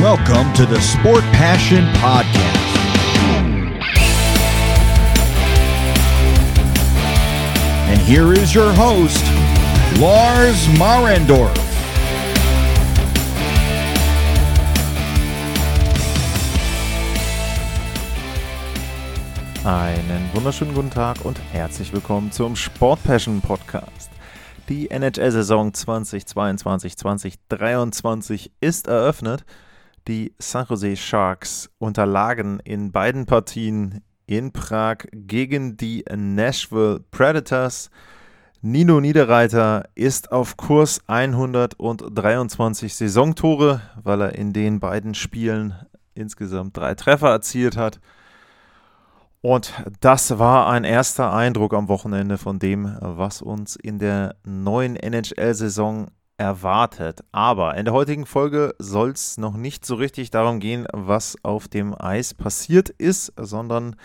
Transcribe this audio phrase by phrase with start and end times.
[0.00, 2.76] Welcome to the Sport Passion Podcast.
[7.88, 9.24] And here is your host,
[9.98, 11.52] Lars Marendorf.
[19.64, 24.12] Einen wunderschönen guten Tag und herzlich willkommen zum Sport Passion Podcast.
[24.68, 29.44] Die NHL-Saison 2022-2023 ist eröffnet.
[30.08, 37.90] Die San Jose Sharks unterlagen in beiden Partien in Prag gegen die Nashville Predators.
[38.62, 45.74] Nino Niederreiter ist auf Kurs 123 Saisontore, weil er in den beiden Spielen
[46.14, 48.00] insgesamt drei Treffer erzielt hat.
[49.42, 54.96] Und das war ein erster Eindruck am Wochenende von dem, was uns in der neuen
[54.96, 57.24] NHL-Saison erwartet.
[57.32, 61.68] Aber in der heutigen Folge soll es noch nicht so richtig darum gehen, was auf
[61.68, 63.96] dem Eis passiert ist, sondern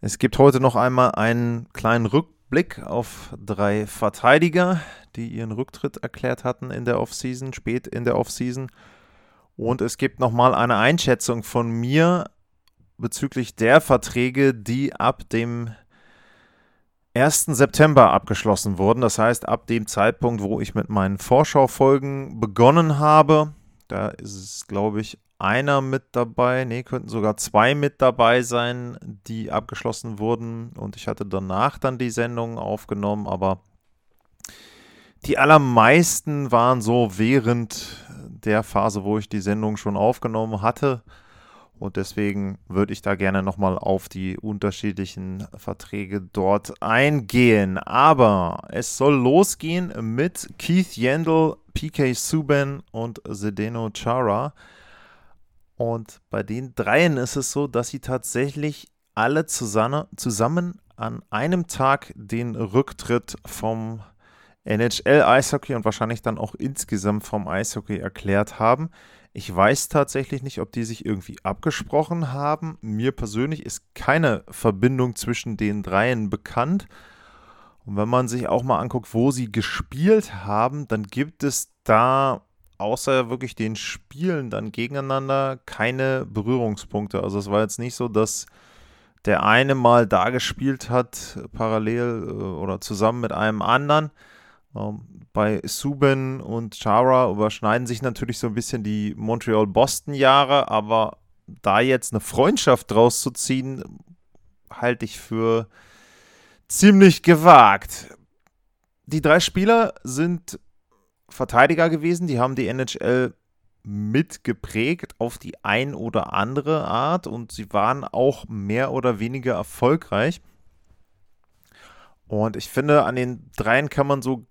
[0.00, 4.80] es gibt heute noch einmal einen kleinen Rückblick auf drei Verteidiger,
[5.16, 8.70] die ihren Rücktritt erklärt hatten in der Offseason, spät in der Offseason.
[9.56, 12.24] Und es gibt nochmal eine Einschätzung von mir
[12.98, 15.70] bezüglich der Verträge, die ab dem
[17.14, 17.44] 1.
[17.46, 19.00] September abgeschlossen wurden.
[19.00, 23.54] Das heißt, ab dem Zeitpunkt, wo ich mit meinen Vorschaufolgen begonnen habe,
[23.86, 28.98] da ist es, glaube ich, einer mit dabei, ne, könnten sogar zwei mit dabei sein,
[29.26, 30.72] die abgeschlossen wurden.
[30.76, 33.60] Und ich hatte danach dann die Sendung aufgenommen, aber
[35.26, 38.04] die allermeisten waren so während
[38.44, 41.02] der Phase, wo ich die Sendung schon aufgenommen hatte.
[41.84, 47.76] Und deswegen würde ich da gerne nochmal auf die unterschiedlichen Verträge dort eingehen.
[47.76, 54.54] Aber es soll losgehen mit Keith Yandel, PK Subban und Zdeno Chara.
[55.76, 61.66] Und bei den dreien ist es so, dass sie tatsächlich alle zusammen, zusammen an einem
[61.66, 64.00] Tag den Rücktritt vom
[64.64, 68.88] NHL Eishockey und wahrscheinlich dann auch insgesamt vom Eishockey erklärt haben.
[69.36, 72.78] Ich weiß tatsächlich nicht, ob die sich irgendwie abgesprochen haben.
[72.82, 76.86] Mir persönlich ist keine Verbindung zwischen den dreien bekannt.
[77.84, 82.42] Und wenn man sich auch mal anguckt, wo sie gespielt haben, dann gibt es da
[82.78, 87.20] außer wirklich den Spielen dann gegeneinander keine Berührungspunkte.
[87.20, 88.46] Also es war jetzt nicht so, dass
[89.24, 94.12] der eine mal da gespielt hat, parallel äh, oder zusammen mit einem anderen.
[94.74, 95.02] Ähm,
[95.32, 102.12] bei Subin und Chara überschneiden sich natürlich so ein bisschen die Montreal-Boston-Jahre, aber da jetzt
[102.12, 103.82] eine Freundschaft draus zu ziehen,
[104.70, 105.68] halte ich für
[106.68, 108.16] ziemlich gewagt.
[109.06, 110.58] Die drei Spieler sind
[111.28, 113.34] Verteidiger gewesen, die haben die NHL
[113.82, 120.40] mitgeprägt auf die ein oder andere Art und sie waren auch mehr oder weniger erfolgreich.
[122.26, 124.46] Und ich finde, an den dreien kann man so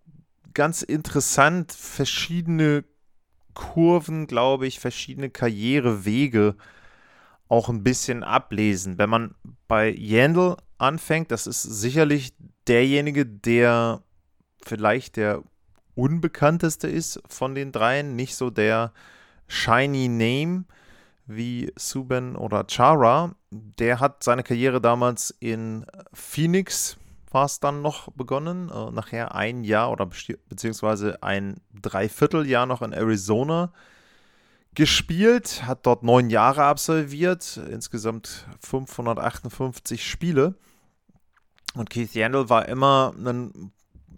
[0.53, 2.83] ganz interessant verschiedene
[3.53, 6.55] Kurven, glaube ich, verschiedene Karrierewege
[7.49, 8.97] auch ein bisschen ablesen.
[8.97, 9.35] Wenn man
[9.67, 12.33] bei Yandel anfängt, das ist sicherlich
[12.67, 14.01] derjenige, der
[14.63, 15.43] vielleicht der
[15.95, 18.91] unbekannteste ist von den dreien, nicht so der
[19.47, 20.65] shiny Name
[21.27, 23.35] wie Subban oder Chara.
[23.51, 26.97] Der hat seine Karriere damals in Phoenix
[27.33, 28.69] war es dann noch begonnen.
[28.69, 30.07] Äh, nachher ein Jahr oder
[30.49, 33.71] beziehungsweise ein Dreivierteljahr noch in Arizona
[34.75, 40.55] gespielt, hat dort neun Jahre absolviert, insgesamt 558 Spiele.
[41.75, 43.71] Und Keith Yandel war immer ein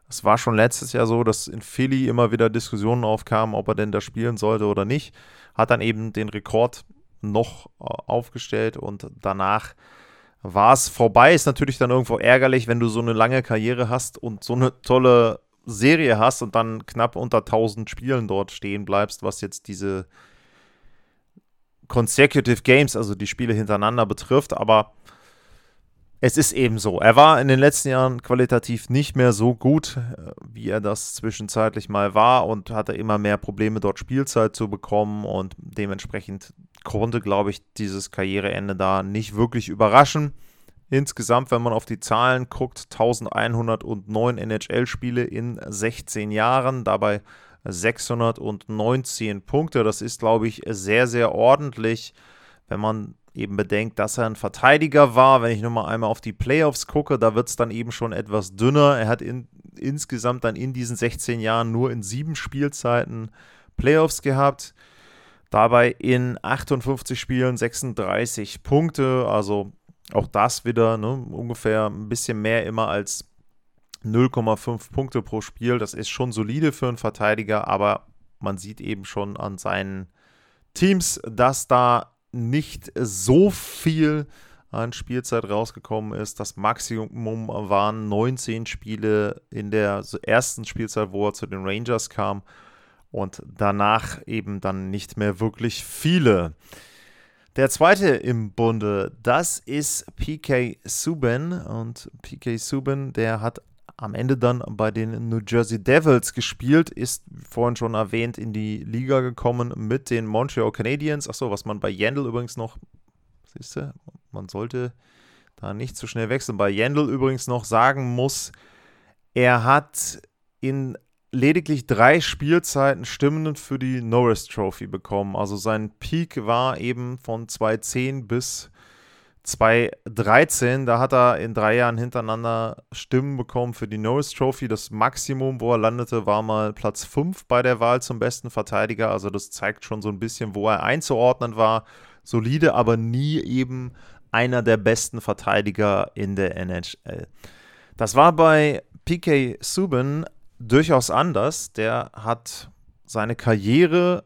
[0.10, 3.76] Es war schon letztes Jahr so, dass in Philly immer wieder Diskussionen aufkamen, ob er
[3.76, 5.14] denn da spielen sollte oder nicht.
[5.56, 6.86] Hat dann eben den Rekord
[7.22, 9.74] noch äh, aufgestellt und danach
[10.42, 11.34] war es vorbei.
[11.34, 14.82] Ist natürlich dann irgendwo ärgerlich, wenn du so eine lange Karriere hast und so eine
[14.82, 20.06] tolle Serie hast und dann knapp unter 1000 Spielen dort stehen bleibst, was jetzt diese
[21.94, 24.58] Consecutive Games, also die Spiele hintereinander betrifft.
[24.58, 24.94] Aber
[26.22, 27.00] es ist eben so.
[27.00, 31.14] Er war in den letzten Jahren qualitativ nicht mehr so gut, äh, wie er das
[31.14, 37.22] zwischenzeitlich mal war und hatte immer mehr Probleme, dort Spielzeit zu bekommen und dementsprechend konnte,
[37.22, 40.34] glaube ich, dieses Karriereende da nicht wirklich überraschen.
[40.90, 47.22] Insgesamt, wenn man auf die Zahlen guckt, 1109 NHL-Spiele in 16 Jahren, dabei
[47.66, 49.84] 619 Punkte.
[49.84, 52.14] Das ist, glaube ich, sehr, sehr ordentlich,
[52.68, 55.42] wenn man eben bedenkt, dass er ein Verteidiger war.
[55.42, 58.56] Wenn ich nochmal einmal auf die Playoffs gucke, da wird es dann eben schon etwas
[58.56, 58.98] dünner.
[58.98, 63.32] Er hat in, insgesamt dann in diesen 16 Jahren nur in sieben Spielzeiten
[63.78, 64.76] Playoffs gehabt.
[65.50, 69.26] Dabei in 58 Spielen 36 Punkte.
[69.28, 69.72] Also
[70.12, 73.33] auch das wieder ne, ungefähr ein bisschen mehr immer als
[74.04, 75.78] 0,5 Punkte pro Spiel.
[75.78, 78.08] Das ist schon solide für einen Verteidiger, aber
[78.40, 80.08] man sieht eben schon an seinen
[80.74, 84.28] Teams, dass da nicht so viel
[84.72, 86.40] an Spielzeit rausgekommen ist.
[86.40, 92.42] Das Maximum waren 19 Spiele in der ersten Spielzeit, wo er zu den Rangers kam.
[93.12, 96.56] Und danach eben dann nicht mehr wirklich viele.
[97.56, 101.54] Der zweite im Bunde, das ist PK Subban.
[101.54, 103.62] Und PK Subban, der hat
[103.98, 108.78] am Ende dann bei den New Jersey Devils gespielt, ist vorhin schon erwähnt in die
[108.78, 111.30] Liga gekommen mit den Montreal Canadiens.
[111.30, 112.78] Achso, was man bei Yandel übrigens noch,
[113.46, 113.94] siehst du,
[114.32, 114.94] man sollte
[115.56, 116.58] da nicht zu schnell wechseln.
[116.58, 118.52] Bei Yandel übrigens noch sagen muss,
[119.34, 120.22] er hat
[120.60, 120.98] in
[121.32, 125.36] lediglich drei Spielzeiten Stimmen für die Norris Trophy bekommen.
[125.36, 128.70] Also sein Peak war eben von 2010 bis
[129.44, 134.70] 2013, da hat er in drei Jahren hintereinander Stimmen bekommen für die Norris Trophy.
[134.70, 139.12] Das Maximum, wo er landete, war mal Platz 5 bei der Wahl zum besten Verteidiger.
[139.12, 141.84] Also das zeigt schon so ein bisschen, wo er einzuordnen war.
[142.24, 143.92] Solide, aber nie eben
[144.32, 147.28] einer der besten Verteidiger in der NHL.
[147.98, 150.26] Das war bei PK Subban
[150.58, 151.74] durchaus anders.
[151.74, 152.72] Der hat
[153.06, 154.24] seine Karriere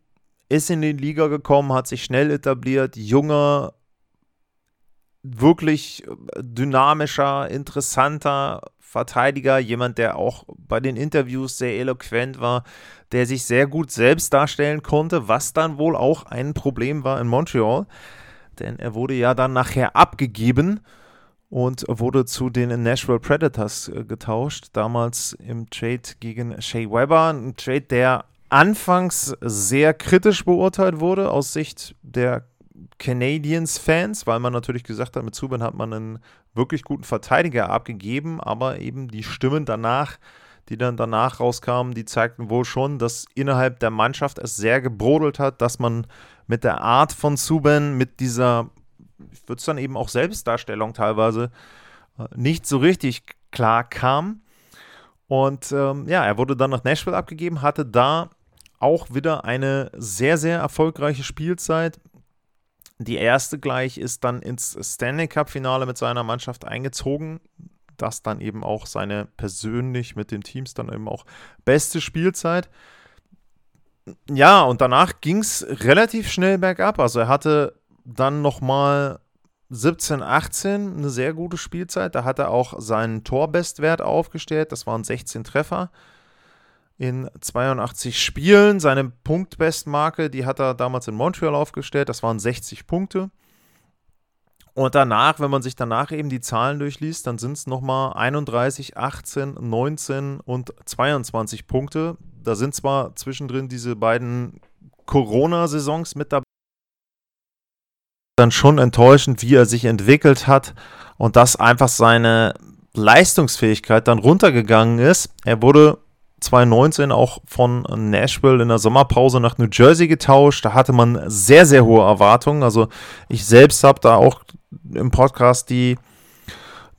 [0.48, 3.74] ist in die Liga gekommen, hat sich schnell etabliert, junger,
[5.22, 6.04] wirklich
[6.38, 12.64] dynamischer, interessanter Verteidiger, jemand, der auch bei den Interviews sehr eloquent war,
[13.12, 17.28] der sich sehr gut selbst darstellen konnte, was dann wohl auch ein Problem war in
[17.28, 17.86] Montreal,
[18.60, 20.80] denn er wurde ja dann nachher abgegeben
[21.48, 27.30] und wurde zu den Nashville Predators äh, getauscht, damals im Trade gegen Shea Weber.
[27.30, 32.44] Ein Trade, der anfangs sehr kritisch beurteilt wurde aus Sicht der
[32.98, 36.18] Canadiens-Fans, weil man natürlich gesagt hat, mit Subban hat man einen
[36.54, 40.18] wirklich guten Verteidiger abgegeben, aber eben die Stimmen danach,
[40.70, 45.38] die dann danach rauskamen, die zeigten wohl schon, dass innerhalb der Mannschaft es sehr gebrodelt
[45.38, 46.06] hat, dass man
[46.46, 48.70] mit der Art von Subban, mit dieser
[49.46, 51.50] wird es dann eben auch Selbstdarstellung teilweise
[52.18, 54.42] äh, nicht so richtig klar kam.
[55.26, 58.30] Und ähm, ja, er wurde dann nach Nashville abgegeben, hatte da
[58.78, 62.00] auch wieder eine sehr, sehr erfolgreiche Spielzeit.
[62.98, 67.40] Die erste gleich ist dann ins Stanley Cup-Finale mit seiner Mannschaft eingezogen.
[68.00, 71.24] Das dann eben auch seine persönlich mit den Teams dann eben auch
[71.64, 72.68] beste Spielzeit.
[74.28, 76.98] Ja, und danach ging es relativ schnell bergab.
[76.98, 79.20] Also er hatte dann nochmal
[79.70, 82.14] 17, 18 eine sehr gute Spielzeit.
[82.14, 84.72] Da hat er auch seinen Torbestwert aufgestellt.
[84.72, 85.90] Das waren 16 Treffer
[86.98, 88.80] in 82 Spielen.
[88.80, 92.08] Seine Punktbestmarke, die hat er damals in Montreal aufgestellt.
[92.08, 93.30] Das waren 60 Punkte.
[94.74, 98.96] Und danach, wenn man sich danach eben die Zahlen durchliest, dann sind es nochmal 31,
[98.96, 102.16] 18, 19 und 22 Punkte.
[102.42, 104.60] Da sind zwar zwischendrin diese beiden
[105.06, 106.44] Corona-Saisons mit dabei
[108.36, 110.74] dann schon enttäuschend, wie er sich entwickelt hat
[111.18, 112.54] und dass einfach seine
[112.94, 115.28] Leistungsfähigkeit dann runtergegangen ist.
[115.44, 115.98] Er wurde
[116.40, 120.64] 2019 auch von Nashville in der Sommerpause nach New Jersey getauscht.
[120.64, 122.62] Da hatte man sehr, sehr hohe Erwartungen.
[122.62, 122.88] Also
[123.28, 124.40] ich selbst habe da auch
[124.92, 125.96] im Podcast die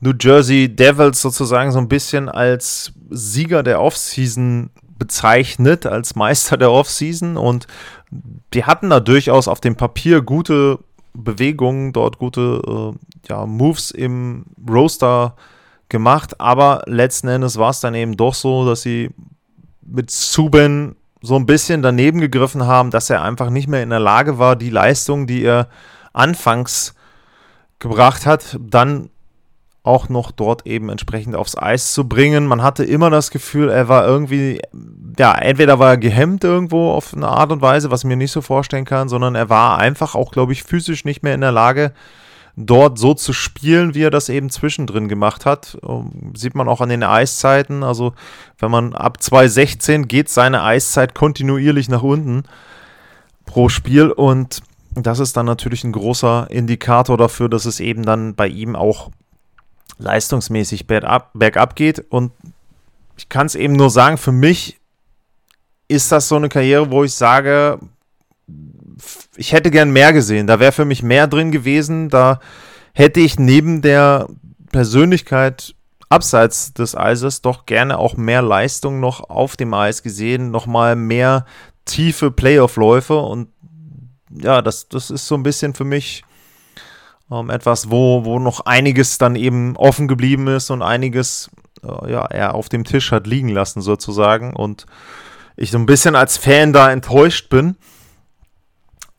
[0.00, 6.72] New Jersey Devils sozusagen so ein bisschen als Sieger der Offseason bezeichnet, als Meister der
[6.72, 7.36] Offseason.
[7.36, 7.66] Und
[8.52, 10.80] die hatten da durchaus auf dem Papier gute
[11.14, 15.36] Bewegungen, dort gute äh, ja, Moves im Roster
[15.88, 19.10] gemacht, aber letzten Endes war es dann eben doch so, dass sie
[19.82, 24.00] mit Subin so ein bisschen daneben gegriffen haben, dass er einfach nicht mehr in der
[24.00, 25.68] Lage war, die Leistung, die er
[26.12, 26.94] anfangs
[27.82, 29.10] gebracht hat, dann
[29.82, 32.46] auch noch dort eben entsprechend aufs Eis zu bringen.
[32.46, 34.62] Man hatte immer das Gefühl, er war irgendwie,
[35.18, 38.30] ja, entweder war er gehemmt irgendwo auf eine Art und Weise, was ich mir nicht
[38.30, 41.50] so vorstellen kann, sondern er war einfach auch, glaube ich, physisch nicht mehr in der
[41.50, 41.92] Lage,
[42.54, 45.76] dort so zu spielen, wie er das eben zwischendrin gemacht hat.
[45.82, 47.82] Um, sieht man auch an den Eiszeiten.
[47.82, 48.12] Also,
[48.58, 52.44] wenn man ab 2016 geht seine Eiszeit kontinuierlich nach unten
[53.46, 54.62] pro Spiel und
[54.94, 59.10] das ist dann natürlich ein großer Indikator dafür, dass es eben dann bei ihm auch
[59.98, 62.00] leistungsmäßig bergab, bergab geht.
[62.10, 62.32] Und
[63.16, 64.78] ich kann es eben nur sagen, für mich
[65.88, 67.78] ist das so eine Karriere, wo ich sage,
[69.36, 70.46] ich hätte gern mehr gesehen.
[70.46, 72.08] Da wäre für mich mehr drin gewesen.
[72.08, 72.40] Da
[72.92, 74.28] hätte ich neben der
[74.70, 75.74] Persönlichkeit
[76.08, 81.46] abseits des Eises doch gerne auch mehr Leistung noch auf dem Eis gesehen, nochmal mehr
[81.86, 83.48] tiefe Playoff-Läufe und
[84.40, 86.24] ja, das, das ist so ein bisschen für mich
[87.30, 91.50] ähm, etwas, wo, wo noch einiges dann eben offen geblieben ist und einiges
[91.82, 94.86] äh, ja, er auf dem Tisch hat liegen lassen sozusagen und
[95.56, 97.76] ich so ein bisschen als Fan da enttäuscht bin.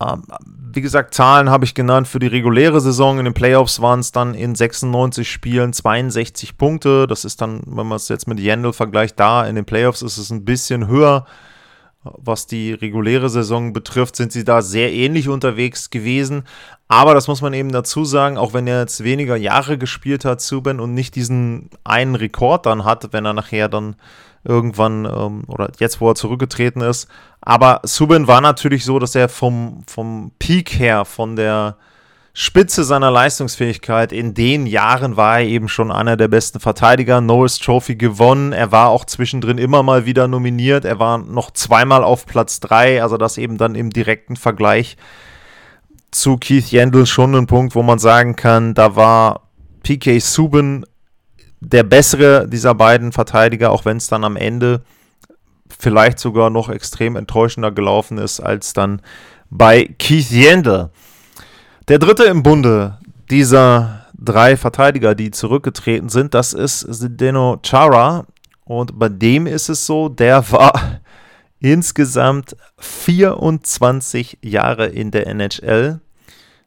[0.02, 0.24] Ähm,
[0.74, 3.20] wie gesagt, Zahlen habe ich genannt für die reguläre Saison.
[3.20, 7.06] In den Playoffs waren es dann in 96 Spielen 62 Punkte.
[7.06, 10.18] Das ist dann, wenn man es jetzt mit Yandel vergleicht, da in den Playoffs ist
[10.18, 11.26] es ein bisschen höher.
[12.04, 16.44] Was die reguläre Saison betrifft, sind sie da sehr ähnlich unterwegs gewesen.
[16.90, 20.42] Aber das muss man eben dazu sagen, auch wenn er jetzt weniger Jahre gespielt hat,
[20.42, 23.96] Subban, und nicht diesen einen Rekord dann hat, wenn er nachher dann
[24.44, 27.08] irgendwann ähm, oder jetzt, wo er zurückgetreten ist.
[27.42, 31.78] Aber Subban war natürlich so, dass er vom, vom Peak her, von der
[32.36, 34.12] Spitze seiner Leistungsfähigkeit.
[34.12, 37.22] In den Jahren war er eben schon einer der besten Verteidiger.
[37.22, 38.54] Norris Trophy gewonnen.
[38.54, 40.84] Er war auch zwischendrin immer mal wieder nominiert.
[40.84, 44.98] Er war noch zweimal auf Platz 3, also das eben dann im direkten Vergleich
[46.10, 49.50] zu Keith Yandel schon ein Punkt, wo man sagen kann, da war
[49.84, 50.86] PK Subban
[51.60, 54.84] der bessere dieser beiden Verteidiger, auch wenn es dann am Ende
[55.80, 59.02] vielleicht sogar noch extrem enttäuschender gelaufen ist als dann
[59.50, 60.90] bei Keith Yandel.
[61.90, 62.98] Der dritte im Bunde
[63.30, 68.26] dieser drei Verteidiger, die zurückgetreten sind, das ist Zdeno Chara.
[68.64, 71.02] Und bei dem ist es so, der war
[71.60, 76.00] insgesamt 24 Jahre in der NHL.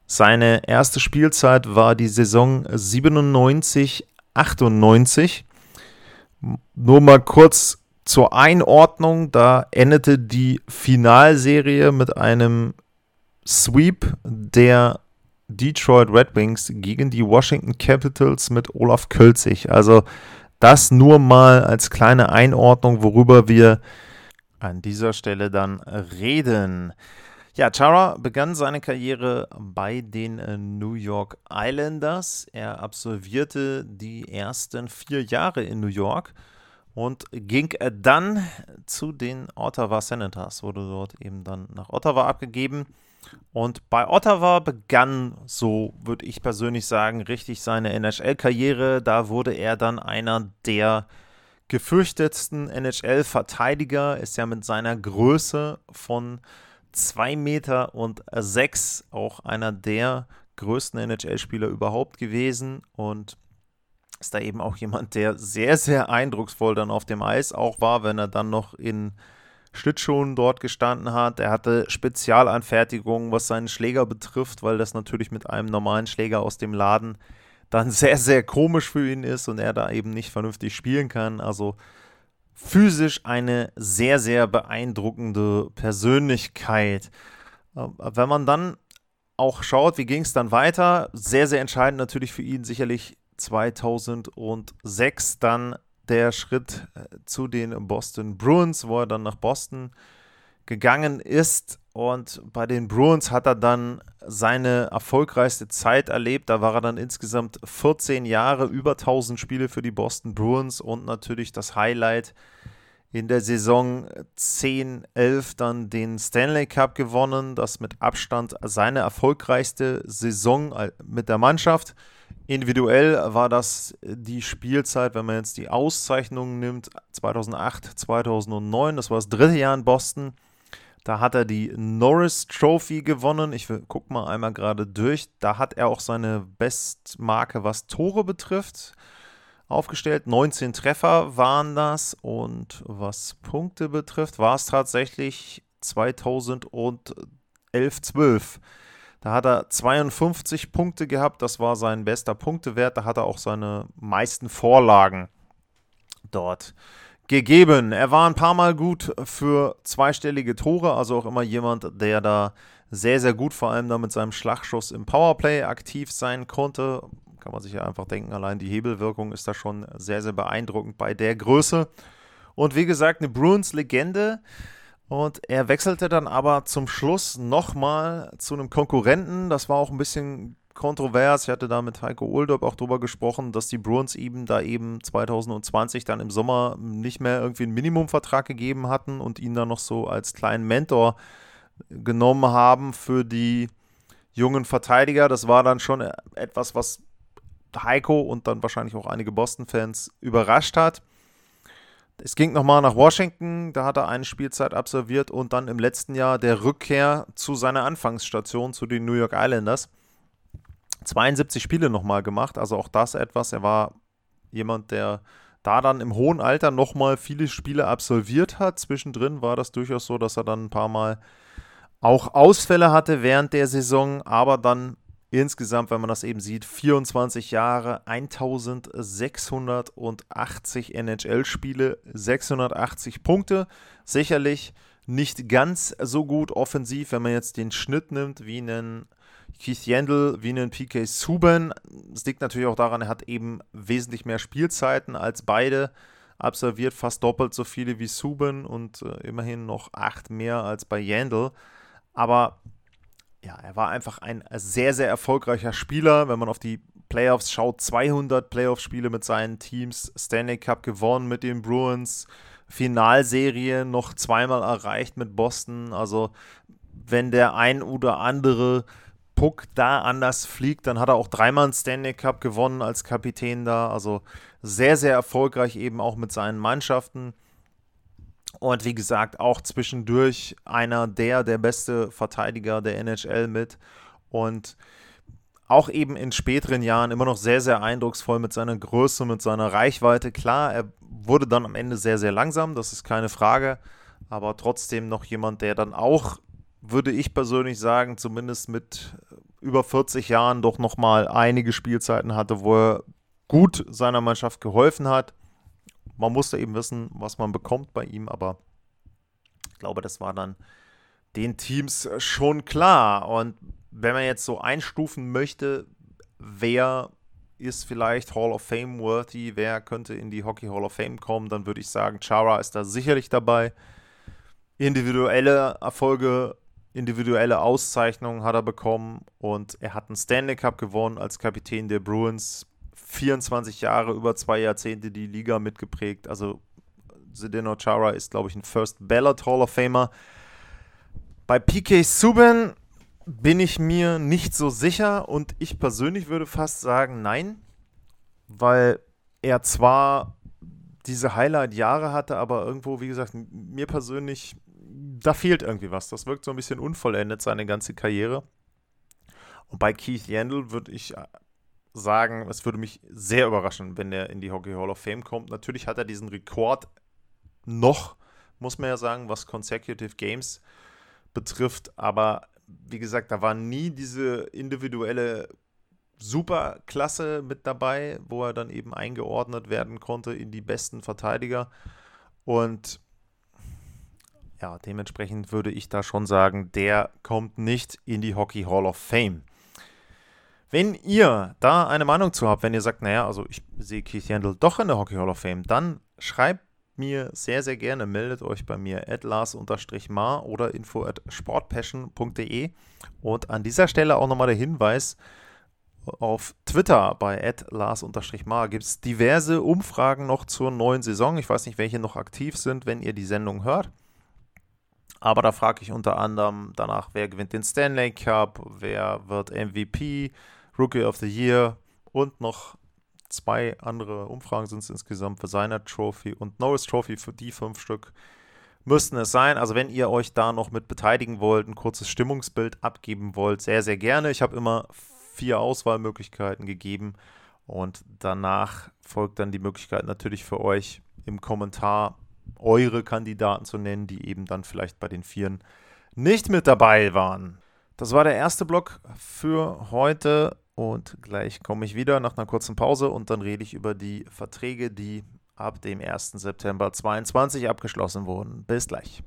[0.05, 4.05] Seine erste Spielzeit war die Saison 97,
[4.35, 5.45] 98.
[6.75, 12.75] Nur mal kurz zur Einordnung, da endete die Finalserie mit einem
[13.45, 14.99] Sweep der
[15.47, 19.71] Detroit Red Wings gegen die Washington Capitals mit Olaf Kölzig.
[19.71, 20.03] Also
[20.59, 23.81] das nur mal als kleine Einordnung, worüber wir
[24.59, 26.93] an dieser Stelle dann reden.
[27.53, 32.45] Ja, Chara begann seine Karriere bei den äh, New York Islanders.
[32.53, 36.33] Er absolvierte die ersten vier Jahre in New York
[36.93, 37.69] und ging
[38.01, 38.47] dann
[38.85, 42.85] zu den Ottawa Senators, wurde dort eben dann nach Ottawa abgegeben.
[43.53, 49.01] Und bei Ottawa begann, so würde ich persönlich sagen, richtig seine NHL-Karriere.
[49.01, 51.07] Da wurde er dann einer der
[51.67, 56.39] gefürchtetsten NHL-Verteidiger, ist ja mit seiner Größe von
[56.93, 63.37] 2 Meter und 6 auch einer der größten NHL-Spieler überhaupt gewesen und
[64.19, 68.03] ist da eben auch jemand, der sehr, sehr eindrucksvoll dann auf dem Eis auch war,
[68.03, 69.11] wenn er dann noch in
[69.77, 71.39] Schlittschuhen dort gestanden hat.
[71.39, 76.57] Er hatte Spezialanfertigungen, was seinen Schläger betrifft, weil das natürlich mit einem normalen Schläger aus
[76.57, 77.17] dem Laden
[77.69, 81.39] dann sehr, sehr komisch für ihn ist und er da eben nicht vernünftig spielen kann.
[81.39, 81.75] Also
[82.53, 87.11] physisch eine sehr, sehr beeindruckende Persönlichkeit.
[87.75, 88.77] Äh, wenn man dann
[89.37, 95.39] auch schaut, wie ging es dann weiter, sehr, sehr entscheidend natürlich für ihn sicherlich 2006
[95.39, 95.75] dann
[96.09, 99.91] der Schritt äh, zu den Boston Bruins, wo er dann nach Boston
[100.65, 101.79] gegangen ist.
[101.93, 106.49] Und bei den Bruins hat er dann seine erfolgreichste Zeit erlebt.
[106.49, 111.05] Da war er dann insgesamt 14 Jahre, über 1000 Spiele für die Boston Bruins und
[111.05, 112.35] natürlich das Highlight
[113.11, 117.55] in der Saison 10, 11 dann den Stanley Cup gewonnen.
[117.55, 121.95] Das mit Abstand seine erfolgreichste Saison äh, mit der Mannschaft.
[122.47, 128.95] Individuell war das die Spielzeit, wenn man jetzt die Auszeichnungen nimmt, 2008, 2009.
[128.95, 130.33] Das war das dritte Jahr in Boston.
[131.03, 133.51] Da hat er die Norris Trophy gewonnen.
[133.51, 135.27] Ich gucke mal einmal gerade durch.
[135.39, 138.93] Da hat er auch seine Bestmarke, was Tore betrifft,
[139.67, 140.27] aufgestellt.
[140.27, 142.13] 19 Treffer waren das.
[142.21, 147.11] Und was Punkte betrifft, war es tatsächlich 2011,
[148.01, 148.59] 12.
[149.21, 152.97] Da hat er 52 Punkte gehabt, das war sein bester Punktewert.
[152.97, 155.27] Da hat er auch seine meisten Vorlagen
[156.31, 156.75] dort
[157.27, 157.91] gegeben.
[157.91, 162.53] Er war ein paar Mal gut für zweistellige Tore, also auch immer jemand, der da
[162.89, 167.01] sehr, sehr gut vor allem da mit seinem Schlagschuss im Powerplay aktiv sein konnte.
[167.39, 170.97] Kann man sich ja einfach denken, allein die Hebelwirkung ist da schon sehr, sehr beeindruckend
[170.97, 171.89] bei der Größe.
[172.55, 174.39] Und wie gesagt, eine Bruins-Legende.
[175.09, 179.49] Und er wechselte dann aber zum Schluss nochmal zu einem Konkurrenten.
[179.49, 181.43] Das war auch ein bisschen kontrovers.
[181.43, 185.01] Ich hatte da mit Heiko Oldorp auch drüber gesprochen, dass die Bruins ihm da eben
[185.01, 189.79] 2020 dann im Sommer nicht mehr irgendwie einen Minimumvertrag gegeben hatten und ihn dann noch
[189.79, 191.15] so als kleinen Mentor
[191.89, 193.69] genommen haben für die
[194.33, 195.29] jungen Verteidiger.
[195.29, 196.01] Das war dann schon
[196.35, 197.01] etwas, was
[197.75, 201.01] Heiko und dann wahrscheinlich auch einige Boston-Fans überrascht hat.
[202.23, 206.15] Es ging nochmal nach Washington, da hat er eine Spielzeit absolviert und dann im letzten
[206.15, 209.89] Jahr der Rückkehr zu seiner Anfangsstation, zu den New York Islanders.
[211.03, 213.53] 72 Spiele nochmal gemacht, also auch das etwas.
[213.53, 213.93] Er war
[214.51, 215.21] jemand, der
[215.61, 218.79] da dann im hohen Alter nochmal viele Spiele absolviert hat.
[218.79, 221.19] Zwischendrin war das durchaus so, dass er dann ein paar Mal
[221.99, 224.97] auch Ausfälle hatte während der Saison, aber dann
[225.29, 233.67] Insgesamt, wenn man das eben sieht, 24 Jahre, 1680 NHL-Spiele, 680 Punkte.
[234.05, 234.73] Sicherlich
[235.05, 239.09] nicht ganz so gut offensiv, wenn man jetzt den Schnitt nimmt, wie einen
[239.59, 241.73] Keith Yandel, wie einen PK Subban.
[242.09, 245.91] Das liegt natürlich auch daran, er hat eben wesentlich mehr Spielzeiten als beide
[246.37, 250.99] absolviert, fast doppelt so viele wie Subban und äh, immerhin noch acht mehr als bei
[250.99, 251.51] Yandel.
[252.13, 252.59] Aber
[253.43, 256.27] ja, er war einfach ein sehr, sehr erfolgreicher Spieler.
[256.27, 261.43] Wenn man auf die Playoffs schaut, 200 Playoff-Spiele mit seinen Teams, Stanley Cup gewonnen mit
[261.43, 262.27] den Bruins,
[262.67, 265.93] Finalserie noch zweimal erreicht mit Boston.
[265.93, 266.31] Also
[266.91, 268.83] wenn der ein oder andere
[269.35, 273.63] Puck da anders fliegt, dann hat er auch dreimal einen Stanley Cup gewonnen als Kapitän
[273.63, 273.89] da.
[273.89, 274.21] Also
[274.61, 277.33] sehr, sehr erfolgreich eben auch mit seinen Mannschaften.
[278.59, 283.77] Und wie gesagt, auch zwischendurch einer der, der beste Verteidiger der NHL mit.
[284.29, 284.77] Und
[285.67, 289.73] auch eben in späteren Jahren immer noch sehr, sehr eindrucksvoll mit seiner Größe, mit seiner
[289.73, 290.31] Reichweite.
[290.31, 293.79] Klar, er wurde dann am Ende sehr, sehr langsam, das ist keine Frage.
[294.29, 296.39] Aber trotzdem noch jemand, der dann auch
[296.81, 299.15] würde ich persönlich sagen, zumindest mit
[299.61, 303.03] über 40 Jahren doch nochmal einige Spielzeiten hatte, wo er
[303.47, 305.33] gut seiner Mannschaft geholfen hat.
[306.17, 308.57] Man musste eben wissen, was man bekommt bei ihm, aber
[309.71, 310.55] ich glaube, das war dann
[311.35, 313.27] den Teams schon klar.
[313.29, 313.55] Und
[313.91, 315.85] wenn man jetzt so einstufen möchte,
[316.39, 317.11] wer
[317.59, 321.49] ist vielleicht Hall of Fame worthy, wer könnte in die Hockey Hall of Fame kommen,
[321.49, 323.73] dann würde ich sagen, Chara ist da sicherlich dabei.
[324.77, 326.55] Individuelle Erfolge
[326.97, 331.99] individuelle Auszeichnungen hat er bekommen und er hat einen Stanley Cup gewonnen als Kapitän der
[331.99, 332.65] Bruins.
[333.17, 336.27] 24 Jahre, über zwei Jahrzehnte die Liga mitgeprägt.
[336.27, 336.61] Also
[337.33, 340.11] Zdeno Chara ist, glaube ich, ein First Ballot Hall of Famer.
[341.45, 342.73] Bei PK Subban
[343.25, 347.61] bin ich mir nicht so sicher und ich persönlich würde fast sagen, nein,
[348.47, 348.99] weil
[349.41, 350.37] er zwar
[351.05, 354.55] diese Highlight-Jahre hatte, aber irgendwo, wie gesagt, mir persönlich
[355.19, 356.09] da fehlt irgendwie was.
[356.09, 358.43] Das wirkt so ein bisschen unvollendet, seine ganze Karriere.
[359.67, 361.25] Und bei Keith Yandel würde ich äh,
[361.93, 365.49] sagen, es würde mich sehr überraschen, wenn er in die Hockey Hall of Fame kommt.
[365.49, 366.87] Natürlich hat er diesen Rekord
[367.65, 368.15] noch,
[368.59, 370.61] muss man ja sagen, was Consecutive Games
[371.33, 371.97] betrifft.
[371.97, 375.49] Aber wie gesagt, da war nie diese individuelle
[376.19, 381.69] Superklasse mit dabei, wo er dann eben eingeordnet werden konnte in die besten Verteidiger.
[382.45, 382.99] Und
[384.61, 388.97] ja, dementsprechend würde ich da schon sagen, der kommt nicht in die Hockey Hall of
[388.97, 389.43] Fame.
[390.69, 394.27] Wenn ihr da eine Meinung zu habt, wenn ihr sagt, naja, also ich sehe Keith
[394.27, 396.65] Yandel doch in der Hockey Hall of Fame, dann schreibt
[396.97, 402.71] mir sehr, sehr gerne, meldet euch bei mir at lars-mar oder info at sportpassion.de
[403.21, 405.15] und an dieser Stelle auch nochmal der Hinweis,
[406.19, 411.37] auf Twitter bei lars-mar gibt es diverse Umfragen noch zur neuen Saison.
[411.37, 413.91] Ich weiß nicht, welche noch aktiv sind, wenn ihr die Sendung hört.
[415.19, 420.31] Aber da frage ich unter anderem danach, wer gewinnt den Stanley Cup, wer wird MVP,
[420.77, 421.77] Rookie of the Year
[422.11, 422.77] und noch
[423.29, 425.47] zwei andere Umfragen sind es insgesamt für
[425.85, 428.13] Trophy und Norris Trophy für die fünf Stück
[428.87, 429.57] müssten es sein.
[429.57, 433.83] Also wenn ihr euch da noch mit beteiligen wollt, ein kurzes Stimmungsbild abgeben wollt, sehr,
[433.83, 434.31] sehr gerne.
[434.31, 434.87] Ich habe immer
[435.33, 437.13] vier Auswahlmöglichkeiten gegeben
[437.65, 442.17] und danach folgt dann die Möglichkeit natürlich für euch im Kommentar
[442.55, 445.61] eure Kandidaten zu nennen, die eben dann vielleicht bei den Vieren
[446.15, 447.59] nicht mit dabei waren.
[447.97, 452.75] Das war der erste Block für heute und gleich komme ich wieder nach einer kurzen
[452.75, 455.23] Pause und dann rede ich über die Verträge, die
[455.55, 456.33] ab dem 1.
[456.33, 458.63] September 2022 abgeschlossen wurden.
[458.63, 459.23] Bis gleich.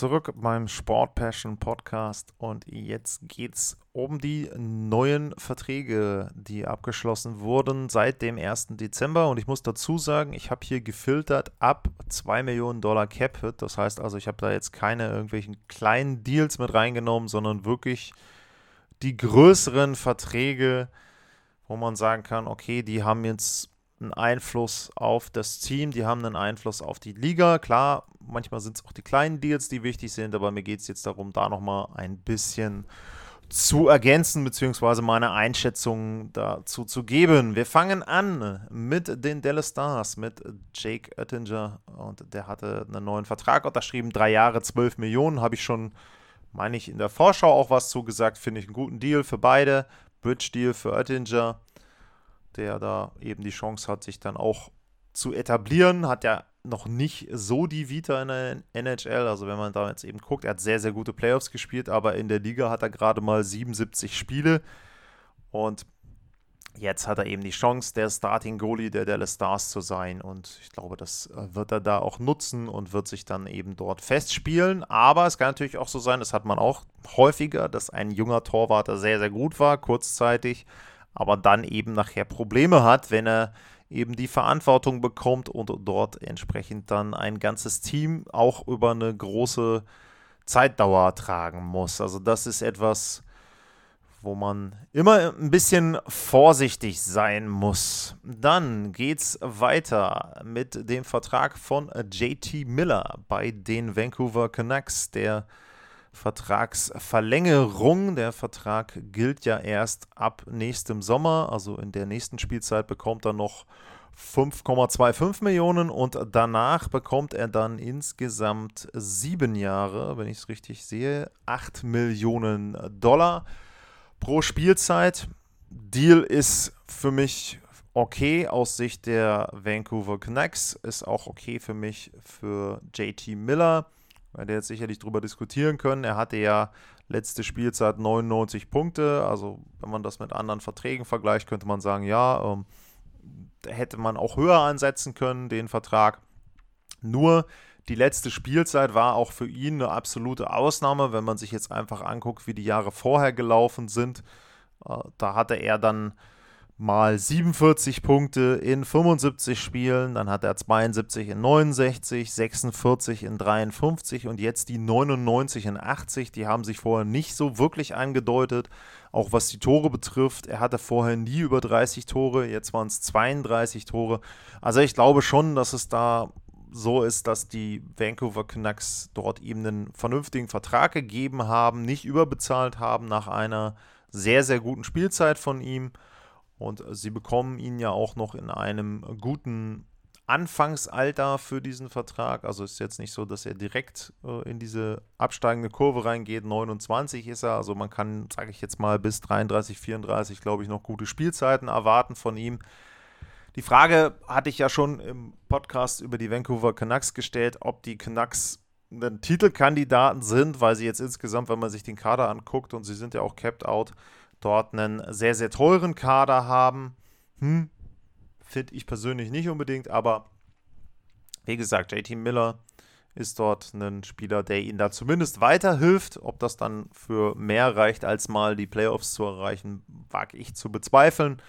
[0.00, 7.40] Zurück beim Sport Passion Podcast und jetzt geht es um die neuen Verträge, die abgeschlossen
[7.40, 8.68] wurden seit dem 1.
[8.70, 9.28] Dezember.
[9.28, 13.60] Und ich muss dazu sagen, ich habe hier gefiltert ab 2 Millionen Dollar Cap Hit.
[13.60, 18.14] Das heißt also, ich habe da jetzt keine irgendwelchen kleinen Deals mit reingenommen, sondern wirklich
[19.02, 20.88] die größeren Verträge,
[21.68, 23.68] wo man sagen kann, okay, die haben jetzt
[24.00, 27.58] einen Einfluss auf das Team, die haben einen Einfluss auf die Liga.
[27.58, 30.88] Klar, manchmal sind es auch die kleinen Deals, die wichtig sind, aber mir geht es
[30.88, 32.86] jetzt darum, da nochmal ein bisschen
[33.50, 37.56] zu ergänzen, beziehungsweise meine Einschätzung dazu zu geben.
[37.56, 40.40] Wir fangen an mit den Dallas Stars, mit
[40.72, 45.64] Jake Oettinger und der hatte einen neuen Vertrag unterschrieben, drei Jahre, 12 Millionen, habe ich
[45.64, 45.92] schon,
[46.52, 49.86] meine ich, in der Vorschau auch was zugesagt, finde ich einen guten Deal für beide.
[50.22, 51.58] Bridge-Deal für Oettinger
[52.56, 54.70] der da eben die Chance hat, sich dann auch
[55.12, 56.08] zu etablieren.
[56.08, 59.26] Hat ja noch nicht so die Vita in der NHL.
[59.26, 62.16] Also wenn man da jetzt eben guckt, er hat sehr, sehr gute Playoffs gespielt, aber
[62.16, 64.62] in der Liga hat er gerade mal 77 Spiele.
[65.50, 65.86] Und
[66.78, 70.20] Jetzt hat er eben die Chance, der Starting Goalie der Dallas Stars zu sein.
[70.20, 73.76] Und ich glaube, das äh, wird er da auch nutzen und wird sich dann eben
[73.76, 74.84] dort festspielen.
[74.84, 76.82] Aber es kann natürlich auch so sein, das hat man auch
[77.16, 80.64] häufiger, dass ein junger Torwart sehr, sehr gut war, kurzzeitig,
[81.14, 83.52] aber dann eben nachher Probleme hat, wenn er
[83.90, 89.82] eben die Verantwortung bekommt und dort entsprechend dann ein ganzes Team auch über eine große
[90.46, 92.00] Zeitdauer tragen muss.
[92.00, 93.22] Also das ist etwas,
[94.22, 98.16] wo man immer ein bisschen vorsichtig sein muss.
[98.22, 105.10] Dann geht's weiter mit dem Vertrag von JT Miller bei den Vancouver Canucks.
[105.10, 105.46] Der
[106.12, 108.16] Vertragsverlängerung.
[108.16, 113.32] Der Vertrag gilt ja erst ab nächstem Sommer, also in der nächsten Spielzeit bekommt er
[113.32, 113.64] noch
[114.16, 121.30] 5,25 Millionen und danach bekommt er dann insgesamt sieben Jahre, wenn ich es richtig sehe,
[121.46, 123.46] 8 Millionen Dollar
[124.18, 125.28] pro Spielzeit.
[125.70, 127.60] Deal ist für mich
[127.94, 133.86] okay aus Sicht der Vancouver Canucks, ist auch okay für mich für JT Miller.
[134.32, 136.04] Weil der jetzt sicherlich darüber diskutieren können.
[136.04, 136.70] Er hatte ja
[137.08, 139.26] letzte Spielzeit 99 Punkte.
[139.26, 142.64] Also, wenn man das mit anderen Verträgen vergleicht, könnte man sagen, ja, ähm,
[143.66, 146.20] hätte man auch höher ansetzen können, den Vertrag.
[147.02, 147.46] Nur
[147.88, 152.02] die letzte Spielzeit war auch für ihn eine absolute Ausnahme, wenn man sich jetzt einfach
[152.02, 154.22] anguckt, wie die Jahre vorher gelaufen sind.
[154.84, 156.12] Äh, da hatte er dann
[156.80, 164.26] mal 47 Punkte in 75 Spielen, dann hat er 72 in 69, 46 in 53
[164.26, 166.32] und jetzt die 99 in 80.
[166.32, 168.70] Die haben sich vorher nicht so wirklich angedeutet,
[169.12, 170.46] auch was die Tore betrifft.
[170.46, 174.20] Er hatte vorher nie über 30 Tore, jetzt waren es 32 Tore.
[174.62, 176.32] Also ich glaube schon, dass es da
[176.72, 182.78] so ist, dass die Vancouver Canucks dort ihm einen vernünftigen Vertrag gegeben haben, nicht überbezahlt
[182.78, 183.74] haben nach einer
[184.10, 185.90] sehr, sehr guten Spielzeit von ihm.
[186.60, 189.86] Und sie bekommen ihn ja auch noch in einem guten
[190.26, 192.44] Anfangsalter für diesen Vertrag.
[192.44, 196.44] Also ist jetzt nicht so, dass er direkt äh, in diese absteigende Kurve reingeht.
[196.44, 197.56] 29 ist er.
[197.56, 201.68] Also man kann, sage ich jetzt mal, bis 33, 34, glaube ich, noch gute Spielzeiten
[201.68, 202.58] erwarten von ihm.
[203.56, 207.98] Die Frage hatte ich ja schon im Podcast über die Vancouver Canucks gestellt, ob die
[207.98, 208.60] Canucks
[209.22, 213.14] Titelkandidaten sind, weil sie jetzt insgesamt, wenn man sich den Kader anguckt und sie sind
[213.14, 213.92] ja auch capped out,
[214.40, 216.96] dort einen sehr, sehr teuren Kader haben.
[217.38, 217.70] Hm,
[218.44, 220.30] finde ich persönlich nicht unbedingt, aber
[221.44, 222.58] wie gesagt, JT Miller
[223.14, 226.18] ist dort ein Spieler, der ihnen da zumindest weiterhilft.
[226.22, 230.70] Ob das dann für mehr reicht, als mal die Playoffs zu erreichen, wage ich zu
[230.70, 231.42] bezweifeln.